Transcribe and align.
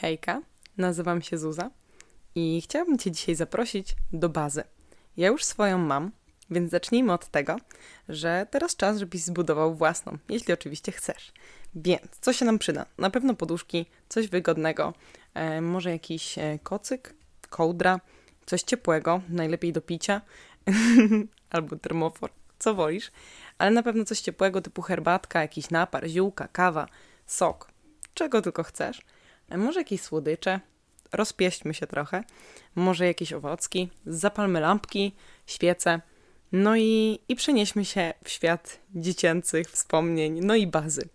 Hejka, 0.00 0.42
nazywam 0.76 1.22
się 1.22 1.38
Zuza 1.38 1.70
i 2.34 2.60
chciałabym 2.64 2.98
Cię 2.98 3.10
dzisiaj 3.10 3.34
zaprosić 3.34 3.94
do 4.12 4.28
bazy. 4.28 4.64
Ja 5.16 5.28
już 5.28 5.44
swoją 5.44 5.78
mam, 5.78 6.10
więc 6.50 6.70
zacznijmy 6.70 7.12
od 7.12 7.26
tego, 7.28 7.56
że 8.08 8.46
teraz 8.50 8.76
czas, 8.76 8.98
żebyś 8.98 9.22
zbudował 9.22 9.74
własną, 9.74 10.18
jeśli 10.28 10.54
oczywiście 10.54 10.92
chcesz. 10.92 11.32
Więc 11.74 12.02
co 12.20 12.32
się 12.32 12.44
nam 12.44 12.58
przyda? 12.58 12.86
Na 12.98 13.10
pewno 13.10 13.34
poduszki, 13.34 13.86
coś 14.08 14.28
wygodnego, 14.28 14.94
e, 15.34 15.60
może 15.60 15.90
jakiś 15.90 16.38
e, 16.38 16.58
kocyk, 16.62 17.14
kołdra, 17.50 18.00
coś 18.46 18.62
ciepłego, 18.62 19.20
najlepiej 19.28 19.72
do 19.72 19.80
picia, 19.80 20.20
albo 21.50 21.76
termofor, 21.76 22.30
co 22.58 22.74
wolisz, 22.74 23.10
ale 23.58 23.70
na 23.70 23.82
pewno 23.82 24.04
coś 24.04 24.20
ciepłego 24.20 24.60
typu 24.60 24.82
herbatka, 24.82 25.42
jakiś 25.42 25.70
napar, 25.70 26.08
ziółka, 26.08 26.48
kawa, 26.48 26.86
sok, 27.26 27.70
czego 28.14 28.42
tylko 28.42 28.62
chcesz. 28.62 29.00
Może 29.56 29.80
jakieś 29.80 30.00
słodycze, 30.00 30.60
rozpieśćmy 31.12 31.74
się 31.74 31.86
trochę, 31.86 32.24
może 32.74 33.06
jakieś 33.06 33.32
owocki, 33.32 33.88
zapalmy 34.06 34.60
lampki, 34.60 35.14
świece, 35.46 36.00
no 36.52 36.76
i, 36.76 37.18
i 37.28 37.36
przenieśmy 37.36 37.84
się 37.84 38.14
w 38.24 38.30
świat 38.30 38.78
dziecięcych 38.94 39.70
wspomnień, 39.70 40.40
no 40.42 40.54
i 40.54 40.66
bazy. 40.66 41.08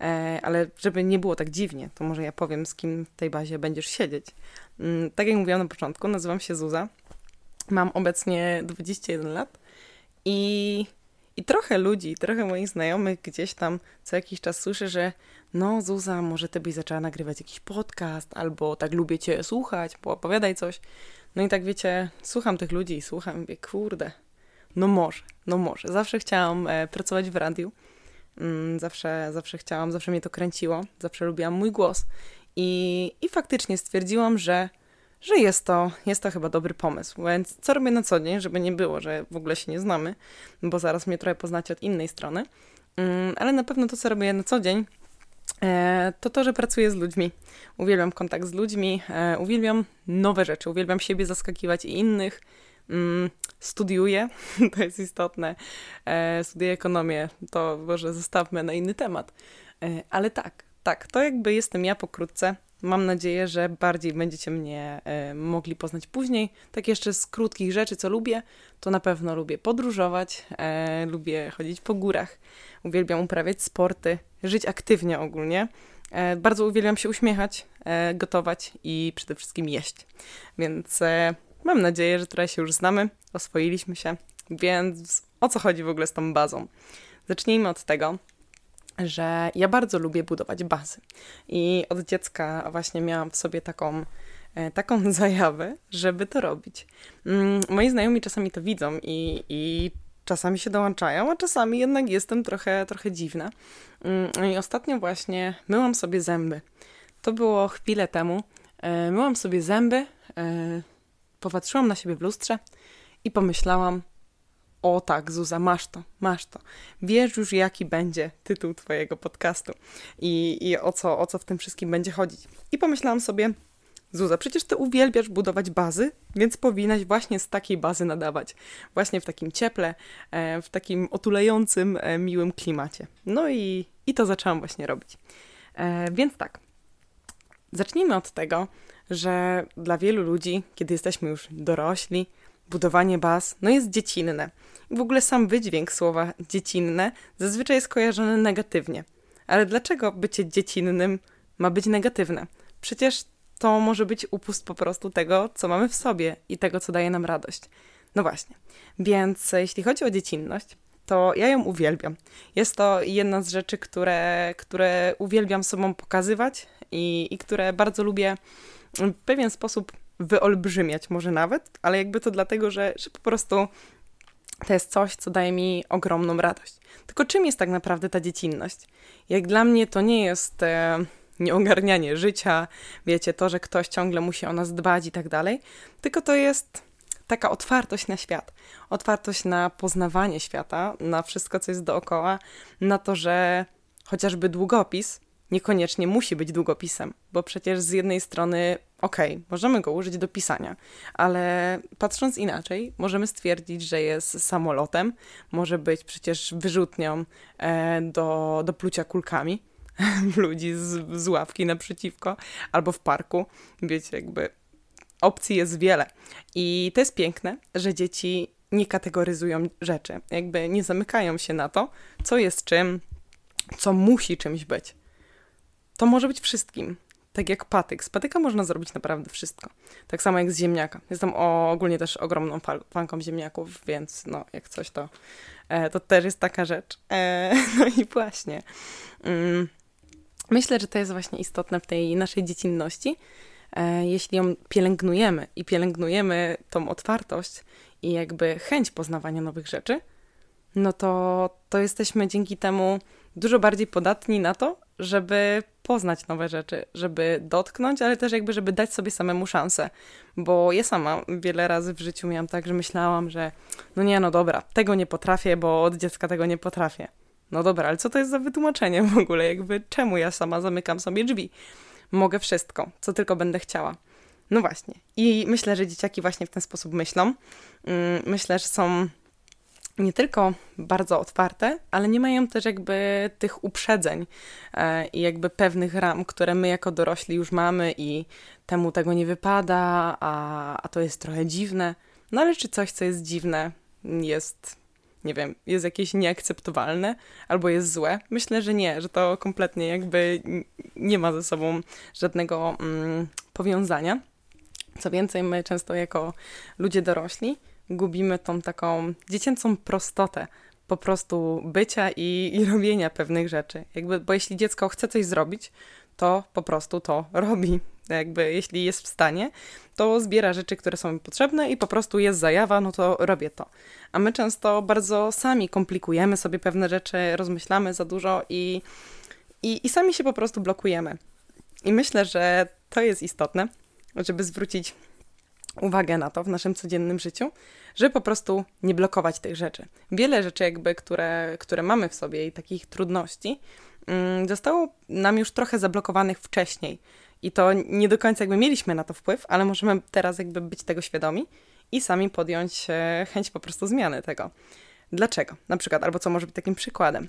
E, 0.00 0.40
ale 0.42 0.66
żeby 0.78 1.04
nie 1.04 1.18
było 1.18 1.36
tak 1.36 1.50
dziwnie, 1.50 1.90
to 1.94 2.04
może 2.04 2.22
ja 2.22 2.32
powiem, 2.32 2.66
z 2.66 2.74
kim 2.74 3.04
w 3.04 3.16
tej 3.16 3.30
bazie 3.30 3.58
będziesz 3.58 3.86
siedzieć. 3.86 4.26
Mm, 4.80 5.10
tak 5.10 5.26
jak 5.26 5.36
mówiłam 5.36 5.62
na 5.62 5.68
początku, 5.68 6.08
nazywam 6.08 6.40
się 6.40 6.54
Zuza. 6.54 6.88
Mam 7.70 7.90
obecnie 7.94 8.60
21 8.64 9.32
lat 9.32 9.58
i, 10.24 10.86
i 11.36 11.44
trochę 11.44 11.78
ludzi, 11.78 12.14
trochę 12.14 12.44
moich 12.44 12.68
znajomych 12.68 13.22
gdzieś 13.22 13.54
tam 13.54 13.80
co 14.02 14.16
jakiś 14.16 14.40
czas 14.40 14.60
słyszę, 14.60 14.88
że 14.88 15.12
no 15.54 15.82
Zuza, 15.82 16.22
może 16.22 16.48
ty 16.48 16.60
byś 16.60 16.74
zaczęła 16.74 17.00
nagrywać 17.00 17.40
jakiś 17.40 17.60
podcast, 17.60 18.36
albo 18.36 18.76
tak 18.76 18.92
lubię 18.92 19.18
cię 19.18 19.42
słuchać, 19.42 19.92
bo 20.02 20.10
opowiadaj 20.10 20.54
coś. 20.54 20.80
No 21.36 21.42
i 21.42 21.48
tak 21.48 21.64
wiecie, 21.64 22.10
słucham 22.22 22.58
tych 22.58 22.72
ludzi 22.72 22.96
i 22.96 23.02
słucham, 23.02 23.40
mówię, 23.40 23.56
kurde, 23.56 24.10
no 24.76 24.88
może, 24.88 25.22
no 25.46 25.58
może. 25.58 25.88
Zawsze 25.88 26.18
chciałam 26.18 26.66
e, 26.66 26.88
pracować 26.88 27.30
w 27.30 27.36
radiu, 27.36 27.72
mm, 28.38 28.80
zawsze, 28.80 29.30
zawsze 29.32 29.58
chciałam, 29.58 29.92
zawsze 29.92 30.10
mnie 30.10 30.20
to 30.20 30.30
kręciło, 30.30 30.84
zawsze 30.98 31.24
lubiłam 31.24 31.54
mój 31.54 31.72
głos 31.72 32.04
i, 32.56 33.12
i 33.22 33.28
faktycznie 33.28 33.78
stwierdziłam, 33.78 34.38
że 34.38 34.68
że 35.20 35.36
jest 35.36 35.64
to, 35.64 35.90
jest 36.06 36.22
to 36.22 36.30
chyba 36.30 36.48
dobry 36.48 36.74
pomysł. 36.74 37.24
Więc 37.24 37.56
co 37.60 37.74
robię 37.74 37.90
na 37.90 38.02
co 38.02 38.20
dzień, 38.20 38.40
żeby 38.40 38.60
nie 38.60 38.72
było, 38.72 39.00
że 39.00 39.24
w 39.30 39.36
ogóle 39.36 39.56
się 39.56 39.72
nie 39.72 39.80
znamy, 39.80 40.14
bo 40.62 40.78
zaraz 40.78 41.06
mnie 41.06 41.18
trochę 41.18 41.34
poznacie 41.34 41.74
od 41.74 41.82
innej 41.82 42.08
strony. 42.08 42.44
Mm, 42.96 43.34
ale 43.36 43.52
na 43.52 43.64
pewno 43.64 43.86
to, 43.86 43.96
co 43.96 44.08
robię 44.08 44.32
na 44.32 44.42
co 44.42 44.60
dzień, 44.60 44.84
to 46.20 46.30
to, 46.30 46.44
że 46.44 46.52
pracuję 46.52 46.90
z 46.90 46.94
ludźmi. 46.94 47.30
Uwielbiam 47.76 48.12
kontakt 48.12 48.46
z 48.46 48.54
ludźmi, 48.54 49.02
e, 49.10 49.38
uwielbiam 49.38 49.84
nowe 50.06 50.44
rzeczy, 50.44 50.70
uwielbiam 50.70 51.00
siebie 51.00 51.26
zaskakiwać 51.26 51.84
i 51.84 51.98
innych. 51.98 52.40
Mm, 52.90 53.30
studiuję, 53.60 54.28
to 54.76 54.82
jest 54.82 54.98
istotne. 54.98 55.54
E, 56.04 56.44
studiuję 56.44 56.72
ekonomię, 56.72 57.28
to 57.50 57.78
może 57.86 58.14
zostawmy 58.14 58.62
na 58.62 58.72
inny 58.72 58.94
temat. 58.94 59.32
Ale 60.10 60.30
tak, 60.30 60.64
tak, 60.82 61.06
to 61.06 61.22
jakby 61.22 61.54
jestem 61.54 61.84
ja 61.84 61.94
pokrótce. 61.94 62.56
Mam 62.82 63.06
nadzieję, 63.06 63.48
że 63.48 63.68
bardziej 63.68 64.12
będziecie 64.12 64.50
mnie 64.50 65.00
e, 65.04 65.34
mogli 65.34 65.76
poznać 65.76 66.06
później. 66.06 66.52
Tak 66.72 66.88
jeszcze 66.88 67.12
z 67.12 67.26
krótkich 67.26 67.72
rzeczy, 67.72 67.96
co 67.96 68.08
lubię, 68.08 68.42
to 68.80 68.90
na 68.90 69.00
pewno 69.00 69.34
lubię 69.34 69.58
podróżować, 69.58 70.46
e, 70.58 71.06
lubię 71.06 71.50
chodzić 71.50 71.80
po 71.80 71.94
górach, 71.94 72.38
uwielbiam 72.82 73.20
uprawiać 73.20 73.62
sporty, 73.62 74.18
żyć 74.44 74.66
aktywnie 74.66 75.20
ogólnie. 75.20 75.68
E, 76.10 76.36
bardzo 76.36 76.66
uwielbiam 76.66 76.96
się 76.96 77.08
uśmiechać, 77.08 77.66
e, 77.84 78.14
gotować 78.14 78.72
i 78.84 79.12
przede 79.16 79.34
wszystkim 79.34 79.68
jeść. 79.68 80.06
Więc 80.58 81.02
e, 81.02 81.34
mam 81.64 81.80
nadzieję, 81.80 82.18
że 82.18 82.26
trochę 82.26 82.48
się 82.48 82.62
już 82.62 82.72
znamy, 82.72 83.08
oswoiliśmy 83.32 83.96
się, 83.96 84.16
więc 84.50 85.22
o 85.40 85.48
co 85.48 85.58
chodzi 85.58 85.82
w 85.82 85.88
ogóle 85.88 86.06
z 86.06 86.12
tą 86.12 86.34
bazą? 86.34 86.66
Zacznijmy 87.28 87.68
od 87.68 87.84
tego, 87.84 88.18
że 88.98 89.50
ja 89.54 89.68
bardzo 89.68 89.98
lubię 89.98 90.24
budować 90.24 90.64
bazy. 90.64 91.00
I 91.48 91.84
od 91.88 92.00
dziecka 92.00 92.68
właśnie 92.72 93.00
miałam 93.00 93.30
w 93.30 93.36
sobie 93.36 93.60
taką, 93.60 94.04
taką 94.74 95.12
zajawę, 95.12 95.76
żeby 95.90 96.26
to 96.26 96.40
robić. 96.40 96.86
Mm, 97.26 97.60
moi 97.68 97.90
znajomi 97.90 98.20
czasami 98.20 98.50
to 98.50 98.62
widzą 98.62 98.98
i, 99.02 99.44
i 99.48 99.90
czasami 100.24 100.58
się 100.58 100.70
dołączają, 100.70 101.32
a 101.32 101.36
czasami 101.36 101.78
jednak 101.78 102.10
jestem 102.10 102.42
trochę, 102.42 102.86
trochę 102.86 103.12
dziwna. 103.12 103.50
Mm, 104.04 104.52
I 104.52 104.56
ostatnio 104.56 104.98
właśnie 104.98 105.54
myłam 105.68 105.94
sobie 105.94 106.20
zęby. 106.20 106.60
To 107.22 107.32
było 107.32 107.68
chwilę 107.68 108.08
temu. 108.08 108.42
E, 108.78 109.10
myłam 109.10 109.36
sobie 109.36 109.62
zęby, 109.62 109.96
e, 109.96 110.06
popatrzyłam 111.40 111.88
na 111.88 111.94
siebie 111.94 112.16
w 112.16 112.20
lustrze 112.20 112.58
i 113.24 113.30
pomyślałam, 113.30 114.02
o 114.82 115.00
tak, 115.00 115.32
Zuza, 115.32 115.58
masz 115.58 115.86
to, 115.86 116.02
masz 116.20 116.46
to. 116.46 116.60
Wiesz 117.02 117.36
już, 117.36 117.52
jaki 117.52 117.84
będzie 117.84 118.30
tytuł 118.42 118.74
Twojego 118.74 119.16
podcastu 119.16 119.72
i, 120.18 120.58
i 120.60 120.78
o, 120.78 120.92
co, 120.92 121.18
o 121.18 121.26
co 121.26 121.38
w 121.38 121.44
tym 121.44 121.58
wszystkim 121.58 121.90
będzie 121.90 122.10
chodzić. 122.10 122.40
I 122.72 122.78
pomyślałam 122.78 123.20
sobie, 123.20 123.50
Zuza, 124.14 124.38
przecież 124.38 124.64
Ty 124.64 124.76
uwielbiasz 124.76 125.28
budować 125.28 125.70
bazy, 125.70 126.12
więc 126.36 126.56
powinnaś 126.56 127.04
właśnie 127.04 127.38
z 127.38 127.48
takiej 127.48 127.76
bazy 127.76 128.04
nadawać. 128.04 128.56
Właśnie 128.94 129.20
w 129.20 129.24
takim 129.24 129.52
cieple, 129.52 129.94
e, 130.30 130.62
w 130.62 130.68
takim 130.68 131.08
otulającym, 131.10 131.98
e, 132.00 132.18
miłym 132.18 132.52
klimacie. 132.52 133.06
No 133.26 133.48
i, 133.48 133.86
i 134.06 134.14
to 134.14 134.26
zaczęłam 134.26 134.58
właśnie 134.58 134.86
robić. 134.86 135.18
E, 135.74 136.10
więc 136.12 136.36
tak, 136.36 136.58
zacznijmy 137.72 138.16
od 138.16 138.30
tego, 138.30 138.68
że 139.10 139.66
dla 139.76 139.98
wielu 139.98 140.22
ludzi, 140.22 140.62
kiedy 140.74 140.94
jesteśmy 140.94 141.30
już 141.30 141.48
dorośli, 141.50 142.26
budowanie 142.70 143.18
baz 143.18 143.56
no 143.62 143.70
jest 143.70 143.90
dziecinne. 143.90 144.50
W 144.90 145.00
ogóle 145.00 145.20
sam 145.20 145.48
wydźwięk 145.48 145.92
słowa 145.92 146.32
dziecinne 146.48 147.12
zazwyczaj 147.38 147.76
jest 147.76 147.88
kojarzony 147.88 148.36
negatywnie. 148.36 149.04
Ale 149.46 149.66
dlaczego 149.66 150.12
bycie 150.12 150.46
dziecinnym 150.46 151.18
ma 151.58 151.70
być 151.70 151.86
negatywne? 151.86 152.46
Przecież 152.80 153.24
to 153.58 153.80
może 153.80 154.06
być 154.06 154.26
upust 154.30 154.66
po 154.66 154.74
prostu 154.74 155.10
tego, 155.10 155.50
co 155.54 155.68
mamy 155.68 155.88
w 155.88 155.94
sobie 155.94 156.36
i 156.48 156.58
tego, 156.58 156.80
co 156.80 156.92
daje 156.92 157.10
nam 157.10 157.24
radość. 157.24 157.60
No 158.14 158.22
właśnie. 158.22 158.56
Więc 158.98 159.52
jeśli 159.52 159.82
chodzi 159.82 160.04
o 160.04 160.10
dziecinność, 160.10 160.76
to 161.06 161.32
ja 161.36 161.48
ją 161.48 161.62
uwielbiam. 161.62 162.16
Jest 162.56 162.76
to 162.76 163.02
jedna 163.02 163.42
z 163.42 163.48
rzeczy, 163.48 163.78
które, 163.78 164.54
które 164.58 165.14
uwielbiam 165.18 165.64
sobą 165.64 165.94
pokazywać 165.94 166.66
i, 166.92 167.28
i 167.30 167.38
które 167.38 167.72
bardzo 167.72 168.04
lubię 168.04 168.36
w 168.98 169.14
pewien 169.24 169.50
sposób 169.50 169.92
wyolbrzymiać 170.20 171.10
może 171.10 171.30
nawet, 171.30 171.78
ale 171.82 171.98
jakby 171.98 172.20
to 172.20 172.30
dlatego, 172.30 172.70
że, 172.70 172.92
że 172.96 173.10
po 173.10 173.18
prostu 173.18 173.68
to 174.66 174.72
jest 174.72 174.90
coś, 174.90 175.16
co 175.16 175.30
daje 175.30 175.52
mi 175.52 175.84
ogromną 175.88 176.36
radość. 176.36 176.74
Tylko 177.06 177.24
czym 177.24 177.46
jest 177.46 177.58
tak 177.58 177.68
naprawdę 177.68 178.08
ta 178.08 178.20
dziecinność? 178.20 178.78
Jak 179.28 179.46
dla 179.46 179.64
mnie 179.64 179.86
to 179.86 180.00
nie 180.00 180.24
jest 180.24 180.62
e, 180.62 180.98
nieogarnianie 181.38 182.16
życia, 182.16 182.68
wiecie, 183.06 183.34
to, 183.34 183.48
że 183.48 183.60
ktoś 183.60 183.88
ciągle 183.88 184.20
musi 184.20 184.46
o 184.46 184.52
nas 184.52 184.74
dbać 184.74 185.06
i 185.06 185.10
tak 185.10 185.28
dalej, 185.28 185.60
tylko 186.00 186.20
to 186.20 186.34
jest 186.34 186.82
taka 187.26 187.50
otwartość 187.50 188.08
na 188.08 188.16
świat, 188.16 188.52
otwartość 188.90 189.44
na 189.44 189.70
poznawanie 189.70 190.40
świata, 190.40 190.96
na 191.00 191.22
wszystko, 191.22 191.60
co 191.60 191.70
jest 191.70 191.84
dookoła, 191.84 192.38
na 192.80 192.98
to, 192.98 193.16
że 193.16 193.64
chociażby 194.04 194.48
długopis 194.48 195.20
niekoniecznie 195.50 196.06
musi 196.06 196.36
być 196.36 196.52
długopisem, 196.52 197.14
bo 197.32 197.42
przecież 197.42 197.80
z 197.80 197.90
jednej 197.90 198.20
strony, 198.20 198.78
okej, 199.00 199.32
okay, 199.32 199.44
możemy 199.50 199.80
go 199.80 199.92
użyć 199.92 200.18
do 200.18 200.28
pisania, 200.28 200.76
ale 201.14 201.78
patrząc 201.98 202.38
inaczej, 202.38 202.92
możemy 202.98 203.26
stwierdzić, 203.26 203.82
że 203.82 204.02
jest 204.02 204.42
samolotem, 204.42 205.12
może 205.52 205.78
być 205.78 206.04
przecież 206.04 206.54
wyrzutnią 206.56 207.24
e, 207.58 208.00
do, 208.02 208.62
do 208.64 208.72
plucia 208.72 209.04
kulkami 209.04 209.62
ludzi 210.36 210.74
z, 210.74 211.20
z 211.22 211.28
ławki 211.28 211.66
naprzeciwko 211.66 212.36
albo 212.72 212.92
w 212.92 212.98
parku. 212.98 213.46
Wiecie, 213.82 214.16
jakby 214.16 214.48
opcji 215.20 215.56
jest 215.56 215.78
wiele. 215.78 216.10
I 216.54 216.92
to 216.94 217.00
jest 217.00 217.14
piękne, 217.14 217.56
że 217.74 217.94
dzieci 217.94 218.50
nie 218.72 218.86
kategoryzują 218.86 219.68
rzeczy, 219.80 220.20
jakby 220.30 220.68
nie 220.68 220.84
zamykają 220.84 221.38
się 221.38 221.54
na 221.54 221.68
to, 221.68 221.90
co 222.22 222.38
jest 222.38 222.64
czym, 222.64 223.00
co 223.78 223.92
musi 223.92 224.36
czymś 224.36 224.64
być 224.64 224.94
to 225.96 226.06
może 226.06 226.28
być 226.28 226.40
wszystkim. 226.40 226.96
Tak 227.32 227.48
jak 227.48 227.64
patyk. 227.64 228.04
Z 228.04 228.10
patyka 228.10 228.38
można 228.38 228.64
zrobić 228.64 228.94
naprawdę 228.94 229.30
wszystko. 229.30 229.70
Tak 230.06 230.22
samo 230.22 230.38
jak 230.38 230.52
z 230.52 230.58
ziemniaka. 230.58 231.00
Jestem 231.10 231.34
ogólnie 231.34 231.98
też 231.98 232.16
ogromną 232.16 232.58
fanką 232.90 233.20
ziemniaków, 233.20 233.80
więc 233.86 234.26
no, 234.26 234.44
jak 234.52 234.68
coś 234.68 234.90
to, 234.90 235.08
e, 235.68 235.90
to 235.90 236.00
też 236.00 236.24
jest 236.24 236.40
taka 236.40 236.64
rzecz. 236.64 236.98
E, 237.12 237.54
no 237.78 237.86
i 237.86 238.04
właśnie. 238.04 238.62
Mm, 239.22 239.68
myślę, 240.50 240.80
że 240.80 240.86
to 240.86 240.98
jest 240.98 241.12
właśnie 241.12 241.38
istotne 241.38 241.80
w 241.80 241.86
tej 241.86 242.16
naszej 242.16 242.44
dziecinności. 242.44 243.16
E, 243.72 244.06
jeśli 244.06 244.38
ją 244.38 244.56
pielęgnujemy 244.68 245.46
i 245.56 245.64
pielęgnujemy 245.64 246.56
tą 246.70 246.88
otwartość 246.88 247.64
i 248.02 248.12
jakby 248.12 248.58
chęć 248.58 248.90
poznawania 248.90 249.40
nowych 249.40 249.66
rzeczy, 249.66 250.00
no 250.74 250.92
to, 250.92 251.50
to 251.68 251.78
jesteśmy 251.78 252.28
dzięki 252.28 252.56
temu 252.56 252.98
dużo 253.36 253.58
bardziej 253.58 253.86
podatni 253.86 254.40
na 254.40 254.54
to, 254.54 254.76
żeby 254.98 255.62
poznać 255.82 256.28
nowe 256.28 256.48
rzeczy, 256.48 256.84
żeby 256.94 257.38
dotknąć, 257.42 258.02
ale 258.02 258.16
też 258.16 258.32
jakby, 258.32 258.52
żeby 258.52 258.72
dać 258.72 258.94
sobie 258.94 259.10
samemu 259.10 259.46
szansę. 259.46 259.90
Bo 260.36 260.72
ja 260.72 260.82
sama 260.82 261.22
wiele 261.28 261.68
razy 261.68 261.94
w 261.94 262.00
życiu 262.00 262.28
miałam 262.28 262.46
tak, 262.46 262.66
że 262.66 262.74
myślałam, 262.74 263.30
że 263.30 263.52
no 263.96 264.02
nie, 264.02 264.20
no 264.20 264.30
dobra, 264.30 264.62
tego 264.72 264.94
nie 264.94 265.06
potrafię, 265.06 265.56
bo 265.56 265.82
od 265.82 265.96
dziecka 265.96 266.28
tego 266.28 266.46
nie 266.46 266.58
potrafię. 266.58 267.08
No 267.54 267.62
dobra, 267.62 267.88
ale 267.88 267.96
co 267.96 268.10
to 268.10 268.18
jest 268.18 268.30
za 268.30 268.38
wytłumaczenie 268.38 269.02
w 269.02 269.18
ogóle? 269.18 269.46
Jakby 269.46 269.82
czemu 269.88 270.16
ja 270.16 270.30
sama 270.30 270.60
zamykam 270.60 271.00
sobie 271.00 271.24
drzwi? 271.24 271.50
Mogę 272.12 272.38
wszystko, 272.38 272.90
co 273.00 273.12
tylko 273.12 273.36
będę 273.36 273.58
chciała. 273.58 273.94
No 274.50 274.60
właśnie. 274.60 274.94
I 275.16 275.44
myślę, 275.48 275.76
że 275.76 275.86
dzieciaki 275.86 276.22
właśnie 276.22 276.46
w 276.46 276.50
ten 276.50 276.60
sposób 276.60 276.92
myślą. 276.92 277.22
Mm, 277.84 278.22
myślę, 278.26 278.58
że 278.58 278.66
są 278.66 279.08
nie 279.98 280.12
tylko 280.12 280.52
bardzo 280.78 281.20
otwarte, 281.20 281.78
ale 281.90 282.08
nie 282.08 282.20
mają 282.20 282.48
też 282.48 282.64
jakby 282.64 283.30
tych 283.38 283.64
uprzedzeń 283.64 284.26
e, 284.74 285.06
i 285.06 285.20
jakby 285.20 285.50
pewnych 285.50 285.94
ram, 285.94 286.24
które 286.24 286.54
my 286.54 286.68
jako 286.68 286.90
dorośli 286.90 287.36
już 287.36 287.52
mamy 287.52 287.94
i 287.98 288.24
temu 288.66 288.92
tego 288.92 289.12
nie 289.12 289.26
wypada, 289.26 290.16
a, 290.20 290.76
a 290.82 290.88
to 290.88 291.00
jest 291.00 291.20
trochę 291.20 291.46
dziwne. 291.46 291.94
No 292.32 292.40
ale 292.40 292.56
czy 292.56 292.68
coś, 292.68 292.90
co 292.90 293.04
jest 293.04 293.22
dziwne, 293.22 293.70
jest, 294.04 294.83
nie 295.24 295.34
wiem, 295.34 295.54
jest 295.66 295.84
jakieś 295.84 296.14
nieakceptowalne 296.14 297.16
albo 297.48 297.68
jest 297.68 297.92
złe? 297.92 298.18
Myślę, 298.30 298.62
że 298.62 298.74
nie, 298.74 299.00
że 299.00 299.08
to 299.08 299.36
kompletnie 299.36 299.88
jakby 299.88 300.42
nie 300.96 301.18
ma 301.18 301.32
ze 301.32 301.42
sobą 301.42 301.80
żadnego 302.14 302.76
mm, 302.80 303.26
powiązania. 303.52 304.20
Co 304.98 305.10
więcej, 305.10 305.42
my 305.42 305.64
często 305.64 305.94
jako 305.94 306.32
ludzie 306.78 307.02
dorośli 307.02 307.56
gubimy 307.90 308.38
tą 308.38 308.62
taką 308.62 309.14
dziecięcą 309.30 309.76
prostotę 309.76 310.46
po 310.86 310.96
prostu 310.96 311.62
bycia 311.64 312.10
i, 312.16 312.50
i 312.54 312.64
robienia 312.64 313.10
pewnych 313.10 313.48
rzeczy. 313.48 313.84
Jakby, 313.94 314.20
bo 314.20 314.32
jeśli 314.32 314.56
dziecko 314.56 314.88
chce 314.88 315.08
coś 315.08 315.24
zrobić, 315.24 315.72
to 316.16 316.44
po 316.52 316.62
prostu 316.62 317.00
to 317.00 317.24
robi. 317.32 317.80
Jakby 318.08 318.52
jeśli 318.52 318.84
jest 318.84 319.02
w 319.02 319.06
stanie, 319.06 319.50
to 319.96 320.20
zbiera 320.20 320.52
rzeczy, 320.52 320.76
które 320.76 320.96
są 320.96 321.12
mi 321.12 321.20
potrzebne 321.20 321.70
i 321.70 321.76
po 321.76 321.86
prostu 321.86 322.18
jest 322.18 322.38
zajawa, 322.38 322.80
no 322.80 322.92
to 322.92 323.16
robię 323.20 323.50
to. 323.50 323.66
A 324.12 324.18
my 324.18 324.32
często 324.32 324.82
bardzo 324.82 325.32
sami 325.32 325.68
komplikujemy 325.68 326.36
sobie 326.36 326.58
pewne 326.58 326.88
rzeczy, 326.88 327.36
rozmyślamy 327.36 327.94
za 327.94 328.04
dużo 328.04 328.42
i, 328.48 328.82
i, 329.62 329.86
i 329.86 329.88
sami 329.88 330.14
się 330.14 330.24
po 330.24 330.32
prostu 330.32 330.60
blokujemy. 330.60 331.18
I 331.84 331.92
myślę, 331.92 332.24
że 332.24 332.68
to 332.90 333.00
jest 333.00 333.22
istotne, 333.22 333.68
żeby 334.16 334.44
zwrócić 334.44 334.94
uwagę 335.80 336.18
na 336.18 336.30
to 336.30 336.44
w 336.44 336.48
naszym 336.48 336.74
codziennym 336.74 337.18
życiu, 337.18 337.50
żeby 337.94 338.10
po 338.10 338.20
prostu 338.20 338.64
nie 338.82 338.94
blokować 338.94 339.40
tych 339.40 339.56
rzeczy. 339.56 339.86
Wiele 340.12 340.42
rzeczy, 340.42 340.64
jakby, 340.64 340.94
które, 340.94 341.56
które 341.60 341.82
mamy 341.82 342.08
w 342.08 342.14
sobie 342.14 342.46
i 342.46 342.52
takich 342.52 342.86
trudności, 342.86 343.60
mm, 344.06 344.48
zostało 344.48 344.88
nam 345.08 345.38
już 345.38 345.50
trochę 345.50 345.78
zablokowanych 345.78 346.38
wcześniej. 346.38 346.98
I 347.44 347.52
to 347.52 347.72
nie 347.72 348.08
do 348.08 348.18
końca 348.18 348.44
jakby 348.44 348.56
mieliśmy 348.56 348.94
na 348.94 349.04
to 349.04 349.14
wpływ, 349.14 349.44
ale 349.48 349.64
możemy 349.64 350.00
teraz 350.10 350.38
jakby 350.38 350.60
być 350.60 350.82
tego 350.82 351.00
świadomi 351.00 351.46
i 351.92 352.00
sami 352.00 352.30
podjąć 352.30 352.86
e, 352.88 353.26
chęć 353.32 353.50
po 353.50 353.60
prostu 353.60 353.86
zmiany 353.86 354.22
tego. 354.22 354.50
Dlaczego? 355.12 355.56
Na 355.68 355.76
przykład, 355.76 356.04
albo 356.04 356.18
co 356.18 356.30
może 356.30 356.46
być 356.46 356.54
takim 356.54 356.74
przykładem? 356.74 357.28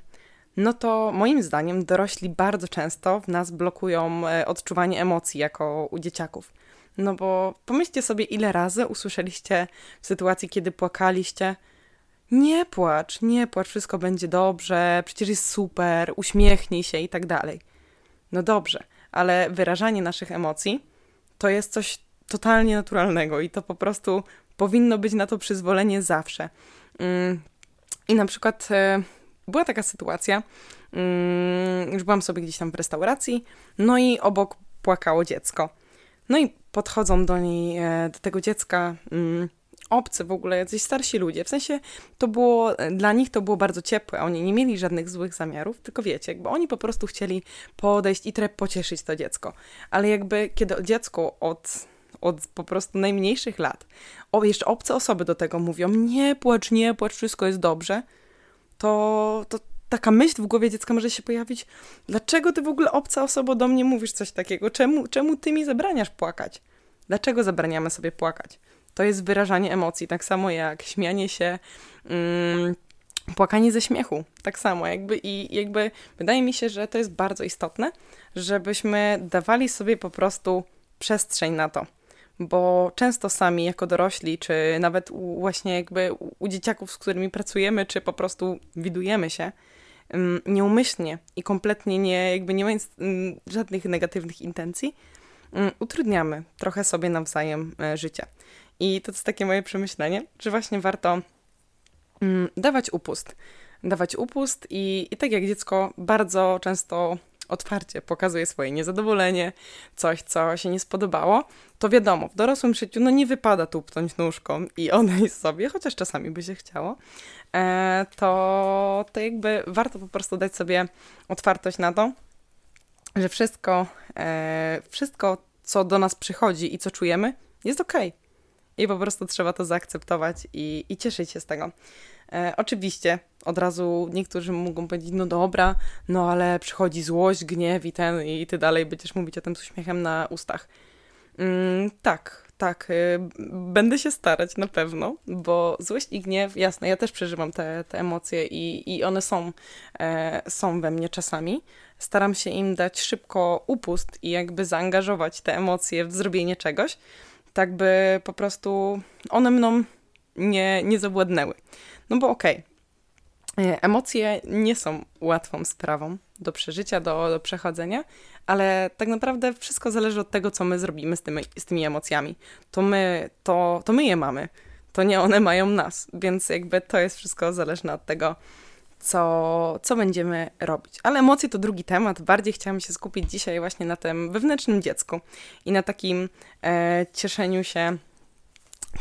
No 0.58 0.74
to 0.74 1.12
moim 1.12 1.44
zdaniem 1.44 1.86
dorośli 1.86 2.30
bardzo 2.30 2.68
często 2.68 3.20
w 3.20 3.28
nas 3.28 3.52
blokują 3.52 4.28
e, 4.28 4.46
odczuwanie 4.46 5.02
emocji 5.02 5.40
jako 5.40 5.88
u 5.92 6.00
dzieciaków. 6.00 6.54
No 6.98 7.16
bo 7.16 7.60
pomyślcie 7.66 8.02
sobie, 8.02 8.26
ile 8.26 8.52
razy 8.52 8.88
usłyszeliście 8.88 9.68
w 10.02 10.08
sytuacji, 10.08 10.50
kiedy 10.50 10.72
płakaliście, 10.72 11.56
nie 12.32 12.66
płacz, 12.66 13.22
nie 13.22 13.48
płacz, 13.48 13.68
wszystko 13.68 13.98
będzie 13.98 14.28
dobrze, 14.28 15.04
przecież 15.06 15.30
jest 15.30 15.50
super, 15.50 16.14
uśmiechnij 16.16 16.84
się 16.84 16.98
i 16.98 17.10
tak 17.10 17.26
dalej. 17.26 17.62
No 18.32 18.44
dobrze, 18.44 18.84
ale 19.16 19.50
wyrażanie 19.50 20.02
naszych 20.02 20.32
emocji 20.32 20.86
to 21.38 21.50
jest 21.50 21.74
coś 21.74 22.00
totalnie 22.28 22.76
naturalnego 22.76 23.42
i 23.42 23.50
to 23.50 23.62
po 23.62 23.76
prostu 23.76 24.24
powinno 24.58 24.98
być 24.98 25.14
na 25.14 25.28
to 25.28 25.38
przyzwolenie 25.38 26.02
zawsze. 26.02 26.50
Mm, 27.00 27.42
I 28.08 28.16
na 28.16 28.26
przykład 28.26 28.68
e, 28.72 29.02
była 29.48 29.66
taka 29.66 29.84
sytuacja, 29.84 30.44
mm, 30.94 31.94
już 31.94 32.04
byłam 32.04 32.22
sobie 32.22 32.42
gdzieś 32.42 32.58
tam 32.58 32.72
w 32.72 32.76
restauracji, 32.76 33.44
no 33.78 33.98
i 33.98 34.20
obok 34.20 34.58
płakało 34.82 35.26
dziecko. 35.26 35.70
No 36.30 36.40
i 36.40 36.54
podchodzą 36.72 37.26
do 37.26 37.38
niej, 37.38 37.78
e, 37.78 38.10
do 38.14 38.20
tego 38.20 38.42
dziecka 38.42 38.96
mm, 39.12 39.50
obcy 39.90 40.24
w 40.24 40.32
ogóle, 40.32 40.58
jacyś 40.58 40.82
starsi 40.82 41.18
ludzie. 41.18 41.44
W 41.44 41.50
sensie 41.50 41.80
to 42.18 42.28
było, 42.28 42.76
dla 42.92 43.14
nich 43.14 43.30
to 43.30 43.42
było 43.42 43.58
bardzo 43.58 43.82
ciepłe. 43.82 44.22
Oni 44.22 44.42
nie 44.42 44.54
mieli 44.54 44.78
żadnych 44.78 45.10
złych 45.10 45.34
zamiarów, 45.34 45.82
tylko 45.82 46.02
wiecie, 46.02 46.32
jakby 46.32 46.50
oni 46.50 46.68
po 46.68 46.78
prostu 46.78 47.08
chcieli 47.08 47.44
podejść 47.76 48.26
i 48.26 48.34
trochę 48.34 48.50
pocieszyć 48.50 49.04
to 49.04 49.16
dziecko. 49.16 49.54
Ale 49.90 50.10
jakby 50.10 50.50
kiedy 50.56 50.76
dziecko 50.84 51.36
od, 51.40 51.88
od 52.22 52.48
po 52.48 52.64
prostu 52.64 52.98
najmniejszych 52.98 53.60
lat, 53.60 53.86
o, 54.32 54.44
jeszcze 54.44 54.66
obce 54.66 54.96
osoby 54.96 55.26
do 55.26 55.36
tego 55.36 55.60
mówią, 55.60 55.90
nie 55.90 56.36
płacz, 56.36 56.72
nie 56.72 56.94
płacz, 56.94 57.14
wszystko 57.14 57.46
jest 57.46 57.60
dobrze, 57.60 58.04
to, 58.78 59.46
to 59.50 59.60
taka 59.90 60.12
myśl 60.12 60.42
w 60.42 60.48
głowie 60.48 60.70
dziecka 60.70 60.94
może 60.94 61.10
się 61.10 61.24
pojawić, 61.24 61.68
dlaczego 62.08 62.54
ty 62.54 62.62
w 62.62 62.68
ogóle 62.68 62.92
obca 62.92 63.24
osoba 63.24 63.56
do 63.56 63.68
mnie 63.68 63.86
mówisz 63.86 64.12
coś 64.12 64.32
takiego? 64.32 64.70
Czemu, 64.70 65.08
czemu 65.08 65.38
ty 65.38 65.52
mi 65.52 65.66
zabraniasz 65.66 66.10
płakać? 66.10 66.62
Dlaczego 67.08 67.44
zabraniamy 67.44 67.90
sobie 67.90 68.12
płakać? 68.12 68.60
To 68.96 69.04
jest 69.04 69.26
wyrażanie 69.26 69.74
emocji, 69.74 70.08
tak 70.08 70.26
samo 70.26 70.52
jak 70.52 70.84
śmianie 70.84 71.30
się, 71.30 71.60
mm, 72.06 72.76
płakanie 73.36 73.72
ze 73.72 73.82
śmiechu, 73.82 74.24
tak 74.42 74.60
samo 74.60 74.88
jakby 74.88 75.18
i 75.18 75.56
jakby 75.56 75.92
wydaje 76.18 76.42
mi 76.42 76.54
się, 76.54 76.70
że 76.70 76.88
to 76.88 76.98
jest 76.98 77.12
bardzo 77.12 77.44
istotne, 77.44 77.92
żebyśmy 78.36 79.20
dawali 79.22 79.70
sobie 79.70 79.98
po 79.98 80.10
prostu 80.10 80.64
przestrzeń 81.00 81.54
na 81.54 81.70
to 81.70 81.86
bo 82.40 82.92
często 82.96 83.30
sami 83.30 83.66
jako 83.66 83.88
dorośli, 83.88 84.38
czy 84.38 84.54
nawet 84.80 85.12
u, 85.12 85.40
właśnie 85.40 85.76
jakby 85.76 86.10
u, 86.40 86.48
dzieciaków, 86.48 86.92
z 86.92 86.98
którymi 86.98 87.30
pracujemy, 87.30 87.86
czy 87.86 88.02
po 88.02 88.14
prostu 88.14 88.60
widujemy 88.76 89.30
się, 89.30 89.52
nieumyślnie 90.46 91.18
i 91.36 91.44
kompletnie 91.44 92.00
nie, 92.00 92.32
jakby 92.32 92.54
nie 92.54 92.64
mając 92.64 92.90
żadnych 93.48 93.86
negatywnych 93.86 94.42
intencji, 94.42 94.96
utrudniamy 95.80 96.44
trochę 96.58 96.84
sobie 96.84 97.10
nawzajem 97.10 97.76
e, 97.80 97.98
życie. 97.98 98.26
I 98.80 99.02
to 99.02 99.12
jest 99.12 99.24
takie 99.24 99.46
moje 99.46 99.64
przemyślenie, 99.64 100.24
że 100.40 100.52
właśnie 100.52 100.80
warto 100.80 101.22
dawać 102.58 102.94
upust. 102.94 103.36
Dawać 103.84 104.16
upust 104.16 104.68
i, 104.70 105.08
i 105.12 105.18
tak 105.18 105.32
jak 105.32 105.46
dziecko 105.46 105.94
bardzo 105.98 106.60
często 106.62 107.18
otwarcie 107.50 108.02
pokazuje 108.02 108.46
swoje 108.46 108.72
niezadowolenie, 108.72 109.52
coś, 109.96 110.22
co 110.22 110.58
się 110.58 110.70
nie 110.70 110.80
spodobało, 110.80 111.44
to 111.80 111.90
wiadomo, 111.90 112.28
w 112.28 112.36
dorosłym 112.36 112.74
życiu 112.74 113.00
no 113.00 113.10
nie 113.10 113.26
wypada 113.26 113.66
tupnąć 113.66 114.18
nóżką 114.18 114.66
i 114.78 114.92
odejść 115.02 115.34
sobie, 115.34 115.70
chociaż 115.70 115.96
czasami 115.96 116.32
by 116.32 116.44
się 116.44 116.56
chciało, 116.56 116.98
e, 117.56 118.06
to, 118.16 119.06
to 119.12 119.20
jakby 119.20 119.64
warto 119.68 120.00
po 120.00 120.08
prostu 120.08 120.38
dać 120.38 120.56
sobie 120.56 120.88
otwartość 121.28 121.78
na 121.78 121.94
to, 121.94 122.12
że 123.16 123.30
wszystko, 123.30 123.88
e, 124.18 124.82
wszystko, 124.90 125.38
co 125.64 125.84
do 125.84 126.00
nas 126.00 126.16
przychodzi 126.16 126.76
i 126.76 126.78
co 126.78 126.92
czujemy, 126.92 127.34
jest 127.64 127.82
okej. 127.82 128.08
Okay. 128.08 128.25
I 128.78 128.88
po 128.88 128.98
prostu 128.98 129.26
trzeba 129.26 129.54
to 129.54 129.66
zaakceptować 129.66 130.48
i, 130.54 130.86
i 130.90 130.98
cieszyć 130.98 131.32
się 131.32 131.40
z 131.40 131.46
tego. 131.46 131.72
E, 132.32 132.54
oczywiście 132.58 133.20
od 133.46 133.58
razu 133.58 134.10
niektórzy 134.14 134.52
mogą 134.52 134.88
powiedzieć, 134.88 135.12
no 135.14 135.26
dobra, 135.26 135.76
no 136.10 136.32
ale 136.32 136.60
przychodzi 136.60 137.04
złość, 137.04 137.46
gniew 137.46 137.86
i 137.86 137.92
ten, 137.92 138.26
i 138.26 138.48
ty 138.48 138.58
dalej 138.58 138.86
będziesz 138.86 139.16
mówić 139.16 139.38
o 139.38 139.42
tym 139.42 139.56
z 139.56 139.62
uśmiechem 139.62 140.02
na 140.02 140.28
ustach. 140.30 140.68
Mm, 141.38 141.92
tak, 142.02 142.52
tak, 142.58 142.88
y, 142.90 143.20
będę 143.52 144.00
się 144.00 144.12
starać 144.12 144.58
na 144.58 144.68
pewno, 144.68 145.16
bo 145.28 145.78
złość 145.80 146.08
i 146.12 146.22
gniew, 146.22 146.58
jasne, 146.58 146.88
ja 146.88 146.98
też 146.98 147.12
przeżywam 147.12 147.52
te, 147.52 147.84
te 147.90 148.00
emocje 148.00 148.46
i, 148.46 148.96
i 148.96 149.04
one 149.04 149.22
są, 149.22 149.52
e, 150.00 150.42
są 150.50 150.82
we 150.82 150.92
mnie 150.92 151.10
czasami. 151.10 151.62
Staram 151.98 152.36
się 152.36 152.50
im 152.50 152.76
dać 152.76 153.02
szybko 153.02 153.64
upust 153.68 154.20
i 154.22 154.30
jakby 154.30 154.66
zaangażować 154.66 155.42
te 155.42 155.58
emocje 155.58 156.06
w 156.06 156.12
zrobienie 156.12 156.56
czegoś, 156.56 156.98
tak 157.56 157.76
by 157.76 158.22
po 158.24 158.34
prostu 158.34 159.02
one 159.30 159.52
mną 159.52 159.84
nie, 160.36 160.84
nie 160.84 161.00
zawładnęły. 161.00 161.54
No 162.10 162.18
bo 162.18 162.30
okej, 162.30 162.64
okay, 163.52 163.82
emocje 163.82 164.42
nie 164.44 164.76
są 164.76 165.06
łatwą 165.22 165.66
sprawą 165.66 166.18
do 166.40 166.52
przeżycia, 166.52 167.00
do, 167.00 167.30
do 167.30 167.40
przechodzenia, 167.40 168.04
ale 168.46 168.90
tak 168.98 169.08
naprawdę 169.08 169.54
wszystko 169.54 169.92
zależy 169.92 170.20
od 170.20 170.32
tego, 170.32 170.52
co 170.52 170.64
my 170.64 170.80
zrobimy 170.80 171.16
z 171.16 171.22
tymi, 171.22 171.44
z 171.58 171.66
tymi 171.66 171.86
emocjami. 171.86 172.36
To 172.72 172.82
my, 172.82 173.30
to, 173.44 173.82
to 173.86 173.94
my 173.94 174.04
je 174.04 174.16
mamy, 174.16 174.50
to 174.94 175.04
nie 175.04 175.22
one 175.22 175.40
mają 175.40 175.66
nas, 175.66 176.08
więc 176.14 176.50
jakby 176.50 176.82
to 176.82 176.98
jest 176.98 177.18
wszystko 177.18 177.54
zależne 177.54 177.94
od 177.94 178.06
tego, 178.06 178.36
co, 179.06 179.80
co 179.84 179.96
będziemy 179.96 180.50
robić. 180.60 181.00
Ale 181.04 181.20
emocje 181.20 181.50
to 181.50 181.58
drugi 181.58 181.84
temat. 181.84 182.22
Bardziej 182.22 182.54
chciałam 182.54 182.80
się 182.80 182.94
skupić 182.94 183.32
dzisiaj 183.32 183.60
właśnie 183.60 183.86
na 183.86 183.96
tym 183.96 184.32
wewnętrznym 184.32 184.82
dziecku 184.82 185.20
i 185.66 185.72
na 185.72 185.84
takim 185.84 186.30
e, 186.64 187.06
cieszeniu 187.14 187.64
się 187.64 187.98